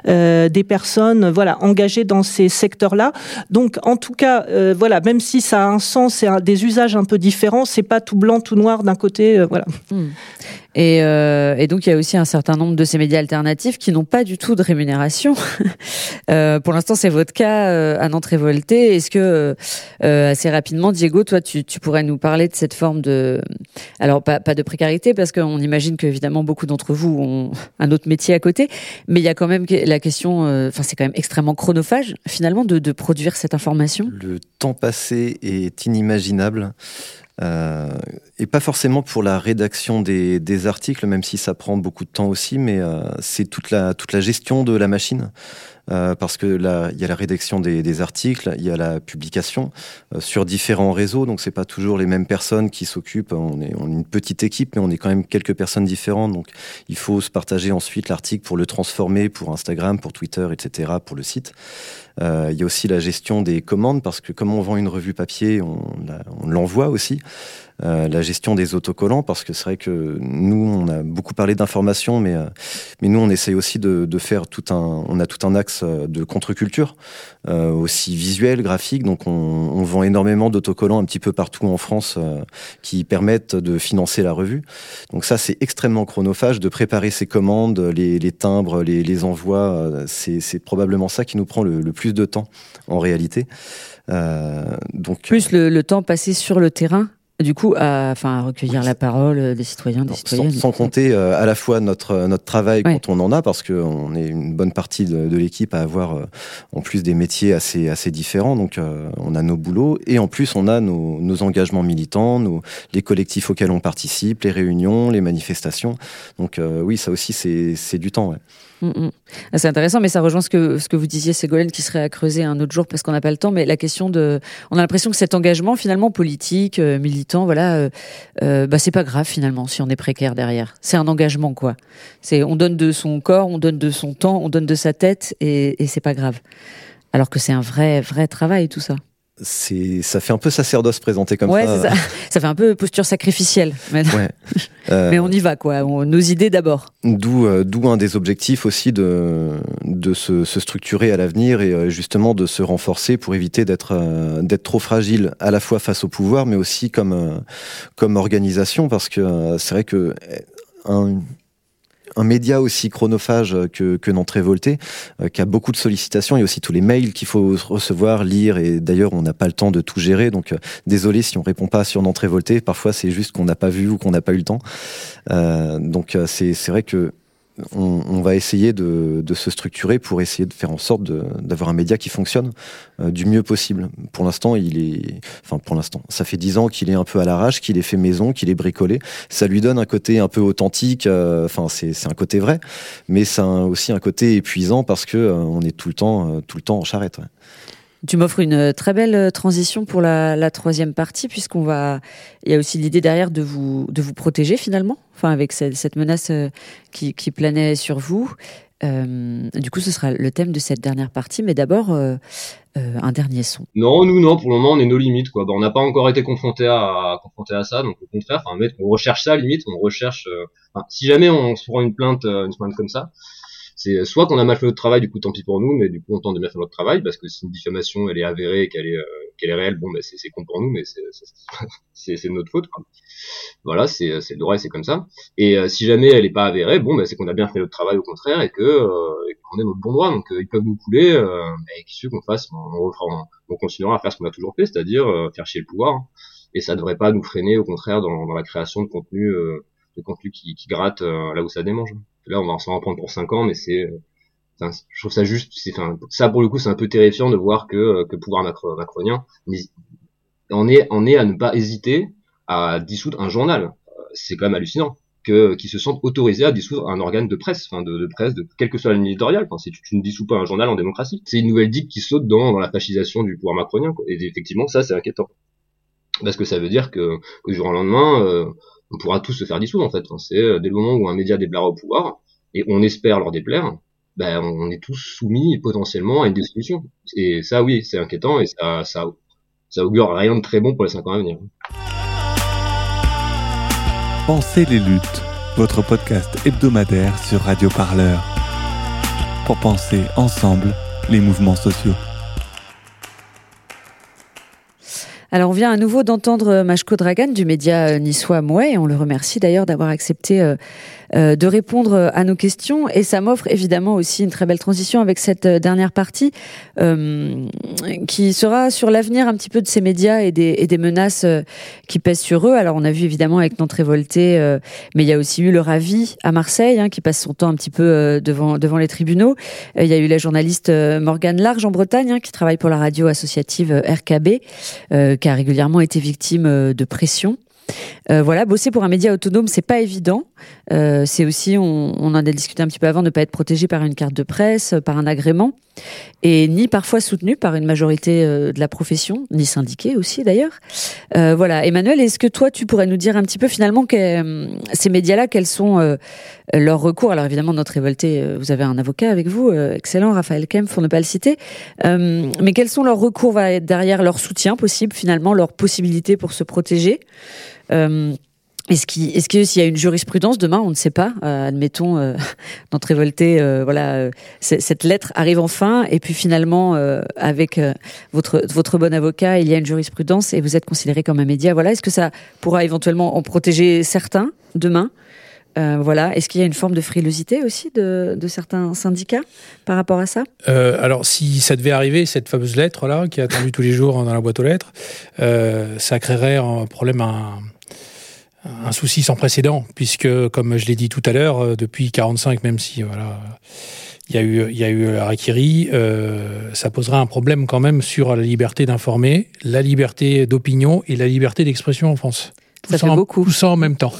[0.10, 3.14] euh, des personnes voilà engagées dans ces secteurs-là.
[3.50, 7.06] Donc en tout cas voilà même si ça a un sens et des usages un
[7.06, 9.66] peu différents, c'est pas tout blanc tout noir d'un côté voilà.
[9.91, 10.10] Hmm.
[10.80, 13.77] Et, euh, et, donc il y a aussi un certain nombre de ces médias alternatifs
[13.77, 15.36] qui n'ont pas du tout de rémunération.
[16.32, 18.95] euh, pour l'instant, c'est votre cas euh, à Nantes Révolté.
[18.95, 19.57] Est-ce que
[20.05, 23.41] euh, assez rapidement, Diego, toi, tu, pourrais nous parler de cette forme de,
[23.99, 28.34] alors pas, de précarité parce qu'on imagine qu'évidemment beaucoup d'entre vous ont un autre métier
[28.34, 28.69] à côté,
[29.09, 32.63] mais il y a quand même la question, enfin c'est quand même extrêmement chronophage finalement
[32.63, 34.09] de produire cette information.
[34.09, 36.73] Le temps passé est inimaginable.
[37.41, 37.89] Euh,
[38.37, 42.27] et pas forcément pour la rédaction des, articles, même si ça prend beaucoup de temps
[42.27, 45.31] aussi, mais euh, c'est toute la gestion de la machine.
[45.89, 48.99] Euh, parce que là, il y a la rédaction des, articles, il y a la
[48.99, 49.71] publication
[50.13, 53.33] euh, sur différents réseaux, donc c'est pas toujours les mêmes personnes qui s'occupent.
[53.33, 56.47] On est, une petite équipe, mais on est quand même quelques personnes différentes, donc
[56.87, 61.15] il faut se partager ensuite l'article pour le transformer pour Instagram, pour Twitter, etc., pour
[61.15, 61.53] le site.
[62.21, 64.87] Euh, il y a aussi la gestion des commandes, parce que comme on vend une
[64.87, 67.19] revue papier, on l'envoie aussi.
[67.84, 71.55] Euh, la gestion des autocollants, parce que c'est vrai que nous, on a beaucoup parlé
[71.55, 72.45] d'information, mais, euh,
[73.01, 75.05] mais nous, on essaye aussi de, de, faire tout un...
[75.07, 76.95] On a tout un axe euh, de contre-culture,
[77.47, 82.19] aussi visuel, graphique, donc on, on vend énormément d'autocollants un petit peu partout en France
[82.84, 84.61] qui permettent de financer la revue.
[85.11, 90.03] Donc ça, c'est extrêmement chronophage de préparer ces commandes, les, les timbres, les, les envois.
[90.05, 92.49] c'est probablement ça qui nous prend le, le, plus de temps
[92.88, 93.47] en réalité.
[94.09, 94.63] Euh,
[94.93, 97.09] donc plus le, le temps passé sur le terrain
[97.41, 100.51] du coup, à, enfin, recueillir la parole des citoyens, des citoyennes.
[100.51, 104.13] Sans, compter euh, à la fois notre notre travail quand on en a, parce qu'on
[104.13, 106.25] est une bonne partie de, de l'équipe à avoir euh,
[106.73, 108.57] en plus des métiers assez assez différents.
[108.57, 112.39] Donc, euh, on a nos boulots et en plus on a nos, nos engagements militants,
[112.39, 112.61] nos
[112.93, 115.97] les collectifs auxquels on participe, les réunions, les manifestations.
[116.39, 118.29] Donc, oui, ça aussi c'est c'est du temps.
[118.29, 118.37] Ouais.
[118.82, 119.11] Mm, mm.
[119.51, 122.01] Ah, c'est intéressant, mais ça rejoint ce que, ce que vous disiez, Ségolène, qui serait
[122.01, 123.51] à creuser un autre jour parce qu'on n'a pas le temps.
[123.51, 124.39] Mais la question de,
[124.71, 127.89] on a l'impression que cet engagement finalement politique, euh, militant, voilà, euh,
[128.41, 130.75] euh, bah c'est pas grave finalement si on est précaire derrière.
[130.82, 131.75] C'est un engagement quoi.
[132.21, 134.93] C'est, on donne de son corps, on donne de son temps, on donne de sa
[134.93, 136.39] tête et, et c'est pas grave.
[137.11, 138.95] Alors que c'est un vrai, vrai travail tout ça
[139.41, 141.89] c'est ça fait un peu sacerdoce présenté comme ouais, ça.
[141.89, 141.93] ça.
[142.29, 143.73] ça fait un peu posture sacrificielle.
[143.91, 144.29] Mais, ouais.
[144.91, 145.83] euh, mais on y va quoi.
[145.83, 146.93] On, nos idées d'abord.
[147.03, 149.51] D'où euh, d'où un des objectifs aussi de
[149.83, 154.41] de se, se structurer à l'avenir et euh, justement de se renforcer pour éviter d'être
[154.41, 157.41] d'être trop fragile à la fois face au pouvoir mais aussi comme
[157.95, 160.13] comme organisation parce que c'est vrai que
[160.85, 161.21] un,
[162.16, 164.78] un média aussi chronophage que, que Nantes Révolté,
[165.22, 166.36] euh, qui a beaucoup de sollicitations.
[166.36, 169.53] A aussi tous les mails qu'il faut recevoir, lire, et d'ailleurs, on n'a pas le
[169.53, 170.32] temps de tout gérer.
[170.32, 170.57] Donc, euh,
[170.88, 172.62] désolé si on répond pas sur Nantes Révolté.
[172.62, 174.60] Parfois, c'est juste qu'on n'a pas vu ou qu'on n'a pas eu le temps.
[175.32, 177.12] Euh, donc, euh, c'est vrai que
[177.76, 181.97] on, va essayer de, se structurer pour essayer de faire en sorte d'avoir un média
[181.97, 182.51] qui fonctionne
[182.99, 183.89] euh, du mieux possible.
[184.12, 187.20] Pour l'instant, il est, enfin pour l'instant, ça fait dix ans qu'il est un peu
[187.20, 188.99] à l'arrache, qu'il est fait maison, qu'il est bricolé.
[189.30, 191.07] Ça lui donne un côté un peu authentique.
[191.07, 192.60] Euh, enfin, c'est un côté vrai,
[193.07, 196.57] mais c'est aussi un côté épuisant parce que euh, on est tout le temps, tout
[196.57, 197.20] le temps en charrette.
[198.07, 201.99] Tu m'offres une très belle transition pour la, la troisième partie, puisqu'on va.
[202.45, 205.95] Il y a aussi l'idée derrière de vous de vous protéger finalement, enfin avec cette,
[205.97, 206.49] menace euh,
[206.91, 208.34] qui, planait sur vous.
[208.86, 212.15] Euh, du coup, ce sera le thème de cette dernière partie, mais d'abord euh,
[212.76, 213.65] un dernier son.
[213.76, 215.43] Non, nous non, pour le moment, on est nos limites quoi.
[215.43, 217.20] Bon, on n'a pas encore été confronté à
[217.63, 220.30] ça, donc au contraire, enfin, on recherche ça limite, on recherche.
[220.74, 223.11] Enfin, si jamais on se prend une plainte, comme ça
[223.76, 225.89] C'est soit qu'on a mal fait notre travail, du coup tant pis pour nous, mais
[225.89, 228.17] du coup on tente de bien faire notre travail parce que si une diffamation elle
[228.17, 228.97] est avérée, qu'elle est
[229.39, 232.67] qu'elle est réelle, bon ben c'est con pour nous, mais c'est de notre faute.
[232.67, 232.83] Quoi.
[233.63, 235.07] Voilà, c'est le droit et c'est comme ça.
[235.37, 237.59] Et euh, si jamais elle est pas avérée, bon ben c'est qu'on a bien fait
[237.59, 239.13] notre travail au contraire et que euh,
[239.43, 240.11] qu'on est notre bon droit.
[240.11, 243.99] Donc ils peuvent nous couler et qu'il suffit qu'on fasse, on, on, on, continuera à
[243.99, 246.03] faire ce qu'on a toujours fait, c'est-à-dire faire chier le pouvoir.
[246.53, 249.31] Et ça devrait pas nous freiner, au contraire, dans, dans la création de contenu
[249.97, 251.93] de contenu qui, qui gratte là où ça démange.
[252.25, 253.89] Là, on va s'en prendre pour 5 ans, mais c'est,
[254.62, 257.38] je trouve ça juste, c'est, enfin, ça pour le coup, c'est un peu terrifiant de
[257.38, 259.26] voir que, euh, que pouvoir macronien,
[260.51, 262.10] on est, on est à ne pas hésiter
[262.47, 263.72] à dissoudre un journal.
[264.14, 267.68] C'est quand même hallucinant que qui se sentent autorisés à dissoudre un organe de presse,
[267.70, 269.47] enfin de, presse, de quelle que soit la ligne éditoriale.
[269.49, 272.01] Enfin, si tu, ne dissous pas un journal en démocratie, c'est une nouvelle dicte qui
[272.01, 273.93] saute dans, dans la fascisation du pouvoir macronien.
[273.93, 274.05] Quoi.
[274.07, 275.30] Et effectivement, ça c'est inquiétant
[276.24, 278.45] parce que ça veut dire que, que du jour au lendemain, euh,
[278.91, 280.03] on pourra tous se faire dissoudre en fait.
[280.18, 282.20] C'est euh, dès le moment où un média déplaire au pouvoir,
[282.53, 283.78] et on espère leur déplaire,
[284.20, 286.84] ben, on est tous soumis potentiellement à une dissolution.
[287.15, 290.91] Et ça, oui, c'est inquiétant et ça, ça, augure rien de très bon pour les
[290.91, 291.38] 5 ans à venir.
[294.28, 295.24] Pensez les luttes,
[295.55, 298.22] votre podcast hebdomadaire sur Radio Parleur.
[299.47, 300.76] Pour penser ensemble
[301.09, 301.95] les mouvements sociaux.
[305.32, 308.88] Alors on vient à nouveau d'entendre Mashko Dragan du média euh, niçois Mouet et on
[308.88, 310.55] le remercie d'ailleurs d'avoir accepté euh,
[311.15, 312.88] euh, de répondre à nos questions.
[312.89, 316.32] Et ça m'offre évidemment aussi une très belle transition avec cette euh, dernière partie
[316.80, 317.47] euh,
[318.07, 321.25] qui sera sur l'avenir un petit peu de ces médias et des, menaces
[321.88, 322.53] qui pèsent sur eux.
[322.53, 324.38] Alors on a vu évidemment avec Nantes Révolté,
[324.95, 327.49] mais il y a aussi eu le Ravi à Marseille hein, qui passe son temps
[327.49, 329.36] un petit peu devant, devant les tribunaux.
[329.77, 332.77] Il y a eu la journaliste Morgane Large en Bretagne hein, qui travaille pour la
[332.77, 334.39] radio associative RKB,
[335.20, 337.38] qui a régulièrement été victime de pression.
[338.10, 340.24] Euh, voilà, bosser pour un média autonome, c'est pas évident.
[340.74, 343.32] Euh, c'est aussi, on, on, en a discuté un petit peu avant, ne pas être
[343.32, 345.53] protégé par une carte de presse, par un agrément,
[346.24, 350.51] et ni parfois soutenu par une majorité euh, de la profession, ni syndiqué aussi d'ailleurs.
[351.16, 353.95] Euh, voilà, Emmanuel, est-ce que toi, tu pourrais nous dire un petit peu finalement que
[353.95, 355.97] euh, ces médias-là, quels sont
[356.53, 357.12] leurs recours?
[357.12, 360.88] Alors évidemment, notre révolté, vous avez un avocat avec vous, excellent, Raphaël Kempf, pour ne
[360.88, 361.38] pas le citer.
[361.84, 363.39] mais quels sont leurs recours?
[363.62, 366.99] Derrière leur soutien possible, finalement, leurs possibilités pour se protéger?
[368.70, 371.13] Est-ce qu'il y a une jurisprudence demain, on ne sait pas.
[371.24, 372.13] Euh, admettons, euh,
[372.74, 376.76] notre euh, voilà, euh, cette lettre arrive enfin, et puis finalement,
[377.15, 377.59] avec
[378.13, 381.53] votre bon avocat, il y a une jurisprudence et vous êtes considéré comme un média.
[381.53, 382.11] Voilà, est-ce que ça
[382.41, 384.91] pourra éventuellement en protéger certains demain?
[385.55, 386.15] Voilà.
[386.15, 389.24] Est-ce qu'il y a une forme de frilosité aussi de, certains syndicats
[389.65, 390.24] par rapport à ça?
[390.45, 394.13] Alors, si ça devait arriver, cette fameuse lettre-là, qui est attendue tous les jours dans
[394.13, 394.72] la boîte aux lettres,
[395.17, 397.39] ça créerait un problème, un,
[398.70, 402.43] un souci sans précédent, puisque, comme je l'ai dit tout à l'heure, euh, depuis 45,
[402.43, 403.20] même si voilà,
[404.09, 407.59] il y a eu, il y a eu la euh, ça posera un problème quand
[407.59, 412.34] même sur la liberté d'informer, la liberté d'opinion et la liberté d'expression en France.
[412.67, 413.24] ça fait beaucoup.
[413.24, 413.93] Tout ça en même temps.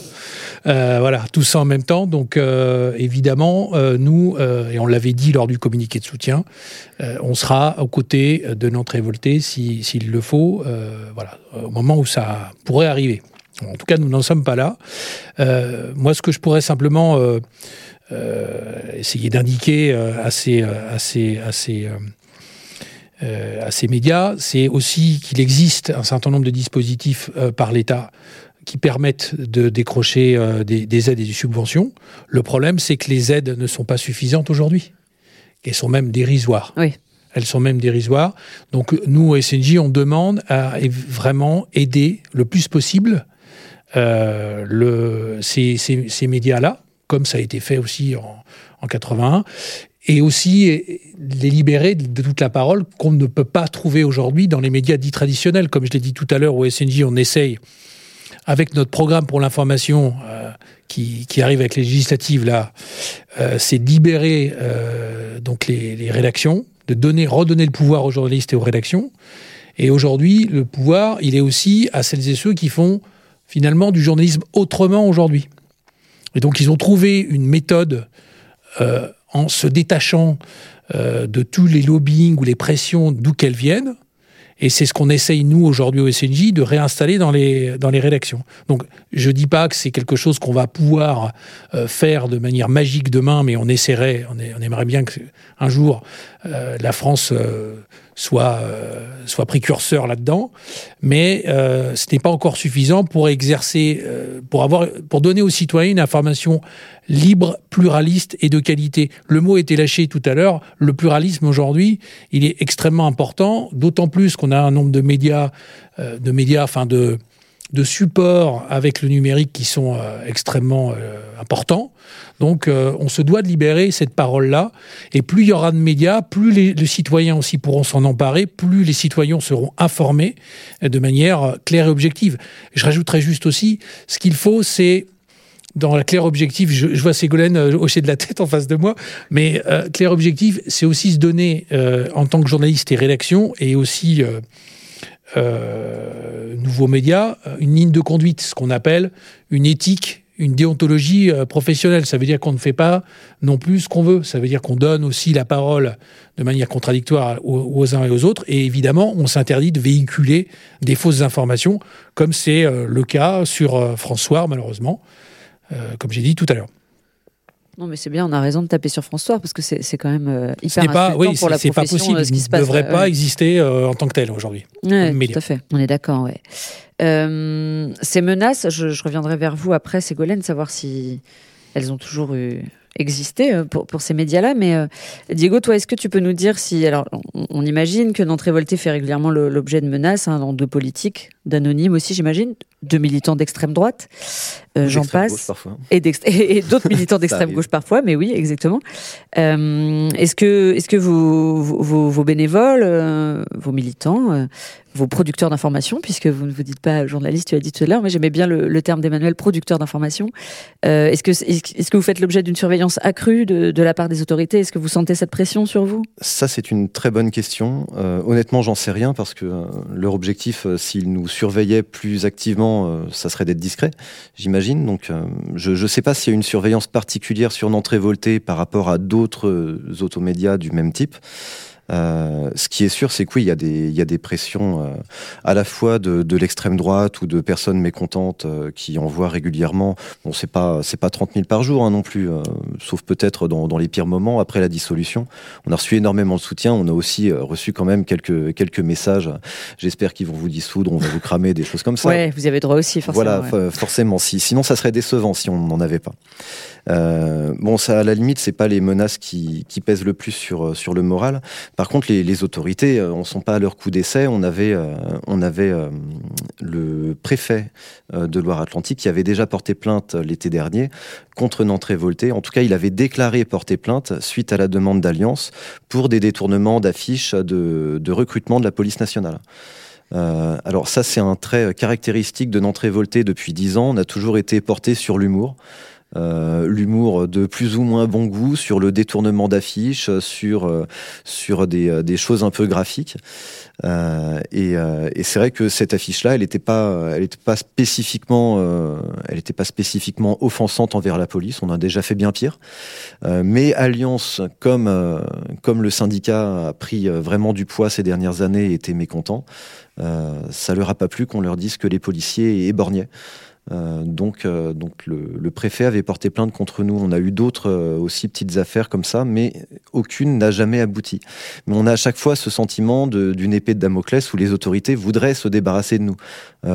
[0.66, 2.06] Euh, voilà, tout ça en même temps.
[2.06, 6.44] Donc, euh, évidemment, nous, et on l'avait dit lors du communiqué de soutien,
[7.00, 10.64] on sera aux côtés de notre révolté s'il le faut,
[11.14, 13.22] voilà, au moment où ça pourrait arriver.
[13.68, 14.78] En tout cas, nous n'en sommes pas là.
[15.40, 17.40] Euh, moi, ce que je pourrais simplement euh,
[18.12, 21.90] euh, essayer d'indiquer à ces, à ces, à ces,
[23.22, 28.12] à ces médias, c'est aussi qu'il existe un certain nombre de dispositifs par l'État
[28.66, 31.92] qui permettent de décrocher des, des, aides et des subventions.
[32.28, 34.94] Le problème, c'est que les aides ne sont pas suffisantes aujourd'hui.
[35.66, 36.74] Elles sont même dérisoires.
[36.78, 36.94] Oui.
[37.34, 38.34] Elles sont même dérisoires.
[38.72, 43.26] Donc nous, au SNJ, on demande à vraiment aider le plus possible
[43.96, 48.44] euh, le, ces, médias-là, comme ça a été fait aussi en,
[48.82, 49.44] en 81,
[50.08, 50.84] et aussi
[51.20, 54.98] les libérer de toute la parole qu'on ne peut pas trouver aujourd'hui dans les médias
[54.98, 55.70] dits traditionnels.
[55.70, 57.60] Comme je l'ai dit tout à l'heure, au SNJ, on essaye,
[58.46, 60.50] avec notre programme pour l'information euh,
[60.88, 62.74] qui, arrive avec les législatives, là,
[63.40, 68.54] euh, c'est libérer euh, donc les, les, rédactions, de donner, redonner le pouvoir aux journalistes
[68.54, 69.12] et aux rédactions.
[69.78, 73.02] Et aujourd'hui, le pouvoir, il est aussi à celles et ceux qui font
[73.50, 75.50] finalement du journalisme autrement aujourd'hui.
[76.36, 78.08] Et donc ils ont trouvé une méthode
[78.80, 80.38] euh, en se détachant
[80.94, 83.96] euh, de tous les lobbying ou les pressions d'où qu'elles viennent.
[84.62, 88.02] Et c'est ce qu'on essaye, nous, aujourd'hui au SNJ, de réinstaller dans les, dans les
[88.02, 88.44] rédactions.
[88.68, 88.84] Donc,
[89.14, 91.32] je dis pas que c'est quelque chose qu'on va pouvoir
[91.74, 96.04] euh, faire de manière magique demain, mais on essaierait, on aimerait bien qu'un jour,
[96.46, 97.34] la France
[98.16, 98.60] soit,
[99.26, 100.52] soit précurseur là-dedans,
[101.02, 104.04] mais ce n'est pas encore suffisant pour exercer,
[104.50, 106.62] pour, avoir, pour donner aux citoyens une information
[107.08, 109.10] libre, pluraliste et de qualité.
[109.28, 110.62] Le mot était lâché tout à l'heure.
[110.78, 112.00] Le pluralisme aujourd'hui,
[112.32, 115.52] il est extrêmement important, d'autant plus qu'on a un nombre de médias,
[115.98, 117.18] de médias, enfin de
[117.72, 121.92] de supports avec le numérique qui sont euh, extrêmement euh, importants.
[122.40, 124.72] Donc euh, on se doit de libérer cette parole-là.
[125.14, 128.84] Et plus il y aura de médias, plus les, citoyens aussi pourront s'en emparer, plus
[128.84, 130.36] les citoyens seront informés
[130.82, 132.38] de manière claire et objective.
[132.74, 135.06] Je rajouterais juste aussi, ce qu'il faut, c'est
[135.76, 138.96] dans la claire objective, je, vois Ségolène hocher de la tête en face de moi,
[139.30, 139.62] mais
[139.94, 141.68] clair objective, c'est aussi se donner
[142.16, 144.24] en tant que journaliste et rédaction, et aussi
[145.38, 149.12] euh, nouveaux médias, euh, une ligne de conduite, ce qu'on appelle
[149.52, 152.06] une éthique, une déontologie euh, professionnelle.
[152.06, 153.04] Ça veut dire qu'on ne fait pas
[153.42, 154.24] non plus ce qu'on veut.
[154.24, 155.98] Ça veut dire qu'on donne aussi la parole
[156.38, 158.44] de manière contradictoire aux, uns et aux autres.
[158.48, 160.48] Et évidemment, on s'interdit de véhiculer
[160.82, 161.80] des fausses informations,
[162.16, 165.02] comme c'est le cas sur François, malheureusement,
[166.00, 166.70] comme j'ai dit tout à l'heure.
[167.80, 170.10] Non, mais c'est bien, on a raison de taper sur François parce que c'est quand
[170.10, 171.72] même euh, hyper pas, oui, pour la profession.
[171.72, 172.60] pas possible, euh, ce qui se passe.
[172.60, 174.66] ne devrait pas exister euh, en tant que tel aujourd'hui.
[174.84, 176.24] Oui, tout à fait, on est d'accord.
[176.24, 176.42] Ouais.
[177.00, 181.22] ces menaces, je, je, reviendrai vers vous après, Ségolène, savoir si
[181.74, 182.66] elles ont toujours eu,
[182.98, 184.54] existé euh, pour, pour ces médias-là.
[184.54, 184.88] Mais euh,
[185.32, 186.86] Diego, toi, est-ce que tu peux nous dire si.
[186.86, 191.94] Alors, on, imagine que Nantes Révolté fait régulièrement l'objet de menaces, hein, de politiques, d'anonymes
[191.94, 194.08] aussi, j'imagine, de militants d'extrême droite,
[194.78, 195.52] euh, j'en passe.
[195.92, 198.80] Et, et d'autres militants d'extrême gauche parfois, mais oui, exactement.
[199.36, 204.48] est-ce que, est -ce que vous, vos bénévoles, vos militants,
[204.96, 207.88] vos producteurs d'informations, puisque vous ne vous dites pas journaliste, tu as dit tout à
[207.88, 210.30] l'heure, mais j'aimais bien le, terme d'Emmanuel, producteur d'informations.
[210.86, 214.10] Euh, est-ce que, est-ce que vous faites l'objet d'une surveillance accrue de, de, la part
[214.10, 214.60] des autorités?
[214.60, 216.04] Est-ce que vous sentez cette pression sur vous?
[216.22, 217.88] Ça, c'est une très bonne question.
[217.96, 223.02] Euh, honnêtement, j'en sais rien, parce que euh, leur objectif, s'ils nous surveillaient plus activement,
[223.12, 223.92] ça serait d'être discret,
[224.36, 224.86] j'imagine.
[224.86, 225.12] Donc,
[225.56, 228.90] je ne sais pas s'il y a une surveillance particulière sur Nantes Révoltée par rapport
[228.90, 231.16] à d'autres automédias du même type.
[231.92, 234.06] Euh, ce qui est sûr, c'est que oui, il y a des, il y a
[234.06, 234.94] des pressions euh,
[235.44, 239.96] à la fois de, de l'extrême droite ou de personnes mécontentes euh, qui envoient régulièrement.
[240.24, 242.30] Bon, c'est pas, c'est pas 30 000 par jour hein, non plus,
[242.80, 245.28] sauf peut-être dans, dans, les pires moments après la dissolution.
[245.66, 246.74] On a reçu énormément de soutien.
[246.74, 249.30] On a aussi reçu quand même quelques, quelques messages.
[249.78, 252.10] J'espère qu'ils vont vous dissoudre, on va vous cramer, des choses comme ça.
[252.10, 253.42] Ouais, vous avez droit aussi, forcément.
[253.50, 254.18] Voilà, forcément.
[254.18, 256.14] Si, sinon, ça serait décevant si on n'en avait pas.
[256.90, 260.32] Euh, bon, ça, à la limite, c'est pas les menaces qui, qui, pèsent le plus
[260.32, 261.42] sur, sur le moral.
[261.80, 264.28] Par contre, les, autorités, on euh, sont pas à leur coup d'essai.
[264.28, 264.98] On avait, euh,
[265.42, 265.74] avait
[266.60, 267.72] le préfet
[268.12, 270.90] de Loire-Atlantique qui avait déjà porté plainte l'été dernier
[271.38, 272.34] contre Nantes révoltée.
[272.34, 275.52] En tout cas, il avait déclaré porter plainte suite à la demande d'alliance
[275.88, 279.40] pour des détournements d'affiches de, recrutement de la police nationale.
[280.14, 283.92] Euh, alors ça, c'est un trait caractéristique de Nantes révoltée depuis dix ans.
[283.92, 285.56] On a toujours été porté sur l'humour.
[286.16, 290.88] Euh, l'humour de plus ou moins bon goût, sur le détournement d'affiches, sur euh,
[291.24, 293.18] sur des, euh, des, choses un peu graphiques.
[293.86, 294.74] Euh, et,
[295.16, 298.60] et c'est vrai que cette affiche-là, elle n'était pas, elle pas spécifiquement,
[299.28, 301.62] elle était pas spécifiquement offensante envers la police.
[301.62, 302.60] On a déjà fait bien pire.
[303.24, 305.24] mais Alliance, comme
[305.62, 309.46] comme le syndicat a pris vraiment du poids ces dernières années, et était mécontent.
[310.50, 313.08] ça leur a pas plu qu'on leur dise que les policiers éborgnaient.
[313.72, 316.98] Euh, donc, euh, donc le, préfet avait porté plainte contre nous.
[317.00, 319.54] On a eu d'autres euh, aussi petites affaires comme ça, mais
[319.94, 321.20] aucune n'a jamais abouti.
[321.68, 324.96] Mais on a à chaque fois ce sentiment d'une épée de Damoclès où les autorités
[324.96, 326.16] voudraient se débarrasser de nous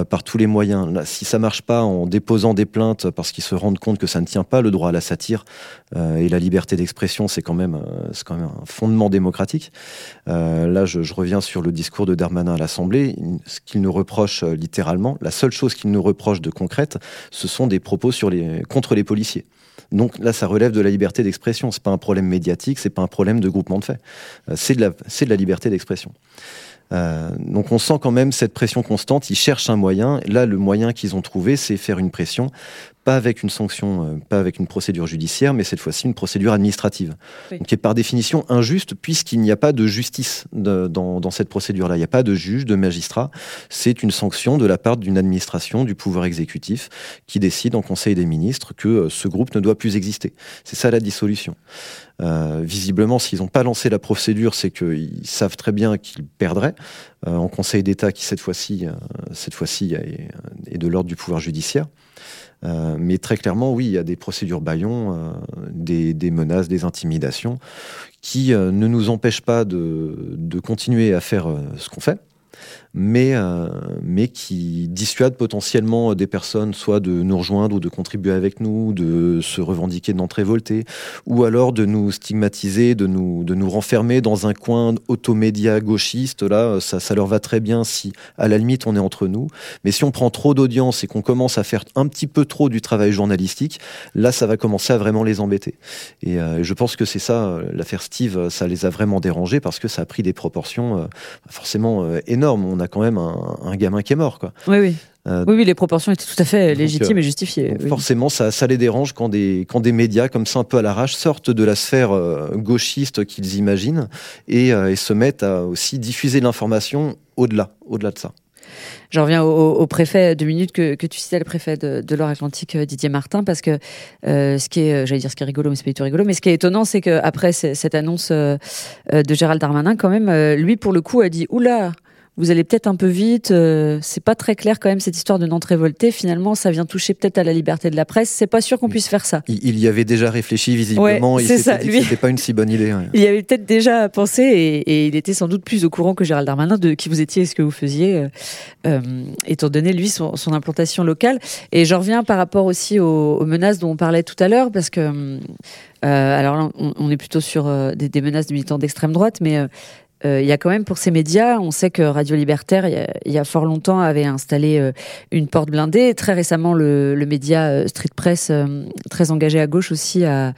[0.09, 1.05] par tous les moyens.
[1.05, 4.20] Si ça marche pas en déposant des plaintes parce qu'ils se rendent compte que ça
[4.20, 5.45] ne tient pas le droit à la satire
[5.95, 7.78] et la liberté d'expression, c'est quand même
[8.24, 9.72] quand même un fondement démocratique.
[10.26, 13.16] là, je, je, reviens sur le discours de Darmanin à l'Assemblée.
[13.47, 16.84] Ce qu'il nous reproche littéralement, la seule chose qu'il nous reproche de concret
[17.30, 18.11] ce sont des propos
[18.68, 19.45] contre les policiers.
[19.93, 21.70] Donc là, ça relève de la liberté d'expression.
[21.70, 24.01] C'est pas un problème médiatique, c'est pas un problème de groupement de faits.
[24.49, 26.12] Euh, c'est de la, c'est de la liberté d'expression.
[26.93, 29.30] Euh, donc on sent quand même cette pression constante.
[29.30, 30.20] Ils cherchent un moyen.
[30.26, 32.51] Là, le moyen qu'ils ont trouvé, c'est faire une pression
[33.05, 36.52] pas avec une sanction, euh, pas avec une procédure judiciaire, mais cette fois-ci une procédure
[36.52, 37.14] administrative,
[37.66, 41.96] qui est par définition injuste puisqu'il n'y a pas de justice dans, cette procédure-là.
[41.96, 43.30] Il n'y a pas de juge, de magistrat.
[43.68, 46.88] C'est une sanction de la part d'une administration, du pouvoir exécutif,
[47.26, 50.32] qui décide en Conseil des ministres que euh, ce groupe ne doit plus exister.
[50.64, 51.57] C'est ça la dissolution.
[52.22, 56.74] Euh, visiblement, s'ils n'ont pas lancé la procédure, c'est qu'ils savent très bien qu'ils perdraient
[57.26, 58.86] en Conseil d'État, qui cette fois-ci,
[59.32, 60.28] cette fois-ci est,
[60.66, 61.86] est de l'ordre du pouvoir judiciaire.
[62.64, 65.34] Mais très clairement, oui, il y a des procédures baillons,
[65.70, 67.58] des, des, menaces, des intimidations
[68.22, 71.46] qui ne nous empêchent pas de continuer à faire
[71.76, 72.18] ce qu'on fait
[72.95, 73.68] mais, euh,
[74.03, 78.92] mais qui dissuade potentiellement des personnes soit de nous rejoindre ou de contribuer avec nous,
[78.92, 80.84] de se revendiquer de notre révolté,
[81.26, 86.42] ou alors de nous stigmatiser, de nous, de nous renfermer dans un coin automédia gauchiste.
[86.45, 89.49] Là, ça, ça leur va très bien si, à la limite, on est entre nous.
[89.84, 92.68] Mais si on prend trop d'audience et qu'on commence à faire un petit peu trop
[92.68, 93.80] du travail journalistique,
[94.14, 95.74] là, ça va commencer à vraiment les embêter.
[96.22, 99.59] Et euh, je pense que c'est ça, euh, l'affaire Steve, ça les a vraiment dérangés
[99.59, 101.09] parce que ça a pris des proportions
[101.49, 102.64] forcément énormes.
[102.64, 104.39] On a quand même un, gamin qui est mort.
[104.39, 104.53] Quoi.
[104.66, 104.97] Oui, oui.
[105.26, 107.76] Euh, oui, oui, les proportions étaient tout à fait légitimes euh, et justifiées.
[107.89, 110.82] Forcément, ça, ça, les dérange quand des, quand des médias, comme ça un peu à
[110.82, 114.09] l'arrache, sortent de la sphère euh, gauchiste qu'ils imaginent
[114.49, 118.32] et, et, se mettent à aussi diffuser l'information au-delà, au-delà de ça.
[119.11, 122.76] Je reviens au, préfet, deux minutes que, que, tu citais, le préfet de, de Loire-Atlantique,
[122.76, 123.78] Didier Martin, parce que
[124.24, 126.24] ce qui est, j'allais dire ce qui est rigolo, mais c'est pas du tout rigolo,
[126.24, 128.59] mais ce qui est étonnant, c'est qu'après cette annonce de
[129.35, 131.93] Gérald Darmanin, quand même, lui, pour le coup, a dit, oula,
[132.37, 133.53] vous allez peut-être un peu vite.
[133.53, 136.11] Euh, c'est pas très clair quand même cette histoire de Nantes révoltée.
[136.11, 138.28] Finalement, ça vient toucher peut-être à la liberté de la presse.
[138.28, 139.43] C'est pas sûr qu'on puisse faire ça.
[139.47, 141.39] Il, y avait déjà réfléchi visiblement.
[141.39, 142.93] il s'était dit que c'était pas une si bonne idée.
[143.14, 146.24] Il y avait peut-être déjà pensé et, il était sans doute plus au courant que
[146.24, 148.28] Gérald Darmanin de qui vous étiez et ce que vous faisiez, euh,
[148.87, 149.01] euh,
[149.47, 151.39] étant donné lui son, implantation locale.
[151.72, 154.91] Et je reviens par rapport aussi aux, menaces dont on parlait tout à l'heure parce
[154.91, 155.39] que
[156.03, 157.64] alors là, on, est plutôt sur
[157.97, 159.59] des, des, menaces de militants d'extrême droite, mais
[160.25, 163.39] il y a quand même pour ces médias, on sait que Radio Libertaire, il y
[163.39, 164.93] a, fort longtemps, avait installé euh,
[165.31, 166.14] une porte blindée.
[166.14, 168.51] Très récemment, le, le média euh, Street Press,
[169.11, 170.55] très engagé à gauche aussi, a,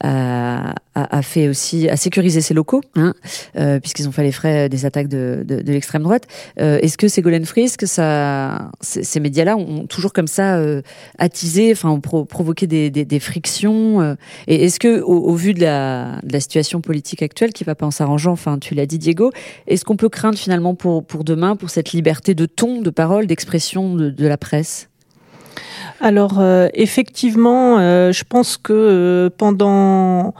[0.00, 3.14] a, a, fait aussi a sécurisé ses locaux, hein,
[3.56, 6.26] euh, puisqu'ils ont fait les frais des attaques de, de, de l'extrême droite.
[6.60, 10.82] Euh, est-ce que Ségolène Fries, que ça, ces médias-là ont toujours comme ça euh,
[11.18, 14.14] attisé, enfin provoqué des, des, des frictions euh,
[14.46, 17.74] Et est-ce que, au, au, vu de la, de la situation politique actuelle, qui va
[17.74, 19.32] pas en s'arrangeant, enfin tu l'as dit Diego,
[19.66, 23.26] est-ce qu'on peut craindre finalement pour pour demain, pour cette liberté de ton, de parole,
[23.26, 24.88] d'expression de, de la presse?
[26.00, 30.34] Alors euh, effectivement, euh, je pense que euh, pendant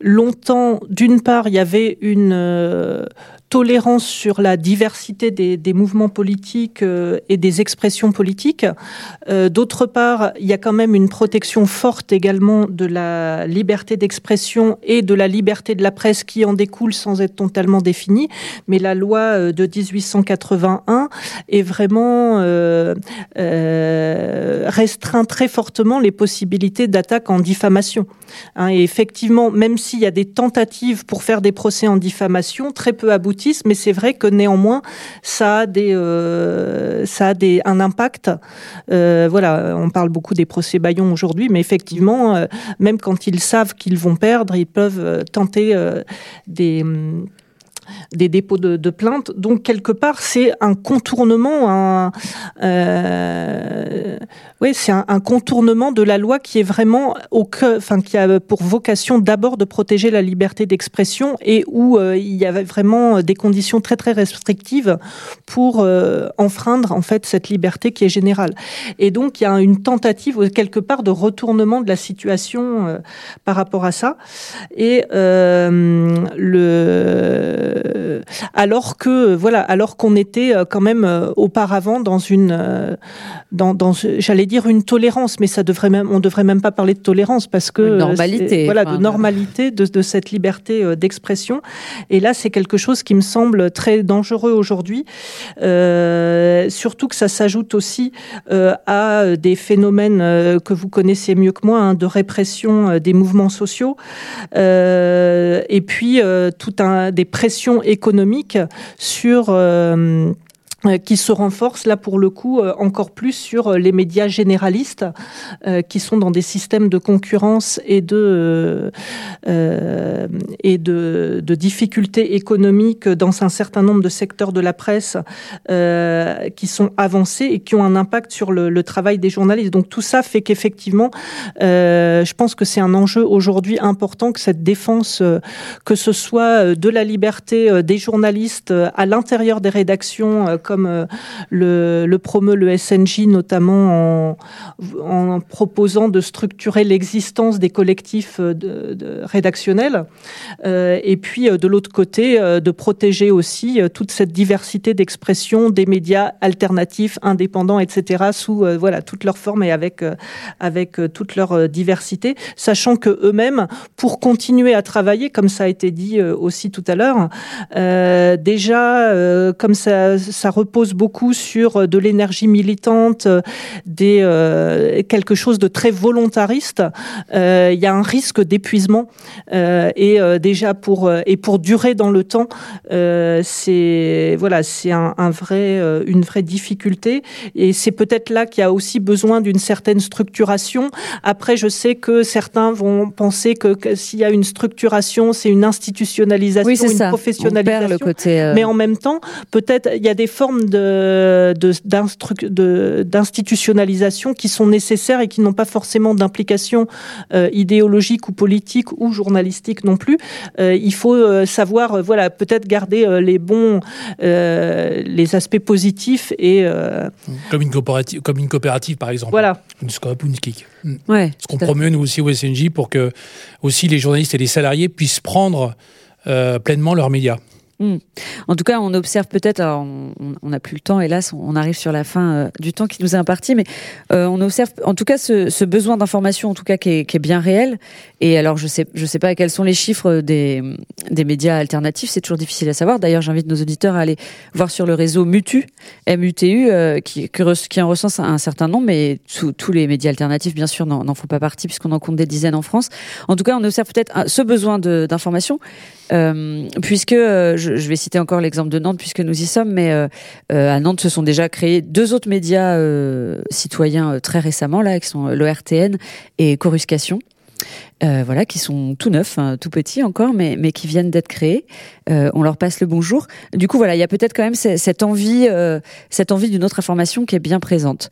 [0.00, 3.06] longtemps, d'une part, il y avait une
[3.48, 8.66] tolérance sur la diversité des, mouvements politiques euh, et des expressions politiques.
[9.28, 13.96] Euh, D'autre part, il y a quand même une protection forte également de la liberté
[13.96, 18.28] d'expression et de la liberté de la presse qui en découle sans être totalement définie.
[18.66, 21.08] Mais la loi euh, de 1881
[21.48, 22.40] est vraiment
[23.36, 28.06] euh, restreint très fortement les possibilités d'attaque en diffamation.
[28.56, 32.72] Hein, et effectivement, même s'il y a des tentatives pour faire des procès en diffamation,
[32.72, 33.12] très peu
[33.64, 34.82] mais c'est vrai que néanmoins,
[35.22, 38.30] ça a des, euh, ça a des, un impact.
[38.90, 42.46] Euh, voilà, on parle beaucoup des procès Bayon aujourd'hui, mais effectivement, euh,
[42.78, 45.74] même quand ils savent qu'ils vont perdre, ils peuvent tenter
[46.46, 46.84] des
[48.12, 49.30] des dépôts de, de plaintes.
[49.36, 52.12] Donc quelque part, c'est un contournement, un,
[52.62, 54.18] euh,
[54.60, 58.40] oui, c'est un, contournement de la loi qui est vraiment au cœur, enfin qui a
[58.40, 63.22] pour vocation d'abord de protéger la liberté d'expression et où euh, il y avait vraiment
[63.22, 64.98] des conditions très très restrictives
[65.46, 68.54] pour euh, enfreindre en fait cette liberté qui est générale.
[68.98, 73.00] Et donc il y a une tentative quelque part de retournement de la situation
[73.44, 74.16] par rapport à ça.
[74.76, 76.24] Et le
[77.74, 78.22] euh,
[78.54, 82.96] alors que voilà, alors qu'on était euh, quand même euh, auparavant dans une,
[83.52, 86.94] dans, dans j'allais dire une tolérance, mais ça devrait même, on devrait même pas parler
[86.94, 91.62] de tolérance parce que normalité, voilà, de normalité de, de cette liberté d'expression.
[92.10, 95.04] Et là, c'est quelque chose qui me semble très dangereux aujourd'hui,
[95.62, 98.12] euh, surtout que ça s'ajoute aussi
[98.50, 103.12] euh, à des phénomènes euh, que vous connaissez mieux que moi, hein, de répression des
[103.12, 103.96] mouvements sociaux,
[104.54, 106.20] et puis
[106.58, 108.58] tout un des pressions économique
[108.98, 110.32] sur euh,
[111.04, 115.04] qui se renforce là pour le coup euh, encore plus sur euh, les médias généralistes
[115.88, 118.92] qui sont dans des systèmes de concurrence et de
[119.46, 120.26] euh,
[120.62, 125.16] et de, de, difficultés économiques dans un certain nombre de secteurs de la presse
[125.70, 129.70] euh, qui sont avancés et qui ont un impact sur le, le travail des journalistes.
[129.70, 131.10] Donc tout ça fait qu'effectivement,
[131.62, 135.22] euh, je pense que c'est un enjeu aujourd'hui important que cette défense,
[135.84, 141.06] que ce soit de la liberté des journalistes à l'intérieur des rédactions, comme
[141.50, 144.36] le, le, promeut le SNJ, notamment
[145.00, 150.04] en, proposant de structurer l'existence des collectifs de rédactionnels,
[150.64, 157.18] et puis de l'autre côté, de protéger aussi toute cette diversité d'expression des médias alternatifs,
[157.22, 160.04] indépendants, etc., sous voilà toutes leurs formes et avec
[160.58, 165.92] avec toute leur diversité, sachant que eux-mêmes, pour continuer à travailler, comme ça a été
[165.92, 167.28] dit aussi tout à l'heure,
[167.76, 173.28] euh, déjà, euh, comme ça, ça repose beaucoup sur euh, de l'énergie militante,
[173.86, 174.14] des
[175.08, 176.82] quelque chose de très volontariste,
[177.32, 179.08] il y a un risque d'épuisement
[179.52, 182.48] et déjà pour et pour durer dans le temps,
[182.90, 187.22] c'est voilà, c'est un, un, vrai une vraie difficulté
[187.54, 190.90] et c'est peut-être là qu'il y a aussi besoin d'une certaine structuration.
[191.22, 195.50] Après, je sais que certains vont penser que, que s'il y a une structuration, c'est
[195.50, 197.08] une institutionnalisation, oui, une ça.
[197.08, 197.88] professionnalisation.
[197.88, 198.54] Le côté, euh...
[198.54, 204.66] Mais en même temps, peut-être il y a des formes de, de, d'institutionnalisation qui sont
[204.66, 206.86] nécessaires et qui n'ont pas forcément d'implication
[207.32, 210.18] euh, idéologique ou politique ou journalistique non plus.
[210.60, 213.80] Euh, il faut euh, savoir, voilà, peut-être garder les bons,
[214.20, 216.66] les aspects positifs et
[217.50, 219.30] comme une coopérative, comme une coopérative par exemple.
[219.32, 219.62] Voilà.
[219.82, 220.66] Une scope ou une clique.
[221.08, 223.10] Ouais, Ce qu'on promeut nous aussi au SNJ pour que
[223.62, 225.74] aussi les journalistes et les salariés puissent prendre
[226.26, 227.36] euh, pleinement leurs médias.
[227.80, 227.96] Mmh.
[228.46, 231.90] En tout cas, on observe peut-être, on n'a plus le temps, hélas, on arrive sur
[231.90, 233.64] la fin euh, du temps qui nous est imparti, mais
[234.12, 237.40] euh, on observe en tout cas ce, besoin d'information, en tout cas qui est, bien
[237.40, 237.78] réel.
[238.20, 240.62] Et alors, je sais, je sais pas quels sont les chiffres des,
[241.24, 242.98] médias alternatifs, c'est toujours difficile à savoir.
[243.00, 244.16] D'ailleurs, j'invite nos auditeurs à aller
[244.54, 245.66] voir sur le réseau Mutu,
[246.08, 249.18] MUTU, euh, qui, qui en recense un certain nombre, mais
[249.56, 252.54] tous les médias alternatifs, bien sûr, n'en font pas partie puisqu'on en compte des dizaines
[252.54, 252.88] en France.
[253.28, 255.58] En tout cas, on observe peut-être ce besoin d'information,
[256.12, 257.14] euh, puisque
[257.76, 260.08] je, vais citer encore l'exemple de Nantes puisque nous y sommes, mais euh,
[260.50, 265.08] à Nantes se sont déjà créés deux autres médias euh, citoyens très récemment là, qui
[265.08, 265.96] sont l'ORTN
[266.38, 267.18] et Coruscation.
[268.02, 271.28] Euh, voilà, qui sont tout neufs, hein, tout petits encore, mais, mais qui viennent d'être
[271.28, 271.64] créés.
[272.10, 273.26] Euh, on leur passe le bonjour.
[273.54, 276.64] Du coup, voilà, il y a peut-être quand même cette envie, euh, cette envie d'une
[276.64, 278.10] autre information qui est bien présente.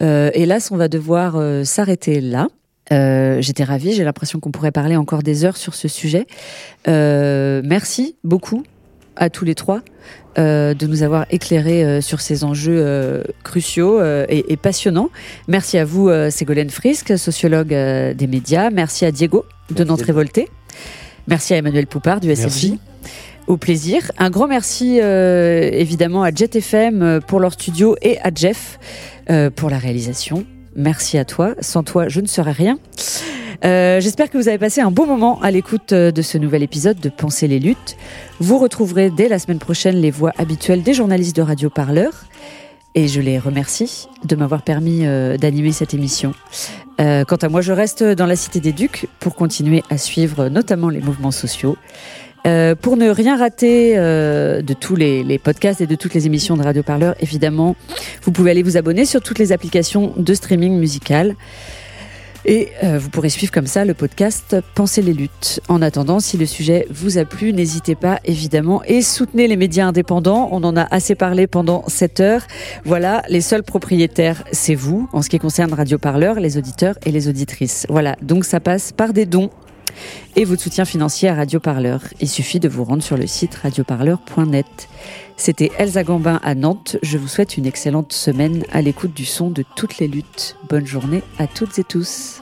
[0.00, 1.36] hélas, on va devoir
[1.66, 2.48] s'arrêter là.
[2.92, 6.26] Euh, J'étais ravie, j'ai l'impression qu'on pourrait parler encore des heures sur ce sujet.
[6.88, 8.64] Euh, merci beaucoup
[9.16, 9.80] à tous les trois
[10.36, 15.10] euh, de nous avoir éclairés euh, sur ces enjeux euh, cruciaux et, et, passionnants.
[15.46, 18.70] Merci à vous, Ségolène Frisk, sociologue des médias.
[18.70, 20.48] Merci à Diego de Nantes Révolté.
[21.28, 22.72] Merci à Emmanuel Poupard du SFJ.
[23.46, 24.10] Au plaisir.
[24.18, 28.78] Un grand merci évidemment à Jet FM pour leur studio et à Jeff
[29.54, 30.44] pour la réalisation.
[30.76, 31.54] Merci à toi.
[31.60, 32.78] Sans toi, je ne serais rien.
[33.64, 37.00] Euh, J'espère que vous avez passé un bon moment à l'écoute de ce nouvel épisode
[37.00, 37.96] de Penser les luttes.
[38.40, 42.12] Vous retrouverez dès la semaine prochaine les voix habituelles des journalistes de Radio Parleur.
[42.96, 46.32] Et je les remercie de m'avoir permis euh, d'animer cette émission.
[47.00, 50.48] Euh, quant à moi, je reste dans la Cité des Ducs pour continuer à suivre
[50.48, 51.76] notamment les mouvements sociaux.
[52.46, 56.56] Euh, pour ne rien rater euh, de tous les, podcasts et de toutes les émissions
[56.56, 57.74] de Radio Parleur, évidemment,
[58.22, 61.36] vous pouvez aller vous abonner sur toutes les applications de streaming musical.
[62.46, 65.60] Et euh, vous pourrez suivre comme ça le podcast Pensez les luttes.
[65.68, 69.86] En attendant, si le sujet vous a plu, n'hésitez pas évidemment et soutenez les médias
[69.86, 70.50] indépendants.
[70.52, 72.42] On en a assez parlé pendant cette heure.
[72.84, 77.12] Voilà, les seuls propriétaires, c'est vous, en ce qui concerne Radio Parleur, les auditeurs et
[77.12, 77.86] les auditrices.
[77.88, 79.48] Voilà, donc ça passe par des dons
[80.36, 82.00] et votre soutien financier à Radio Parleur.
[82.20, 84.88] Il suffit de vous rendre sur le site radioparleur.net.
[85.36, 86.96] C'était Elsa Gambin à Nantes.
[87.02, 90.56] Je vous souhaite une excellente semaine à l'écoute du son de toutes les luttes.
[90.68, 92.40] Bonne journée à toutes et tous.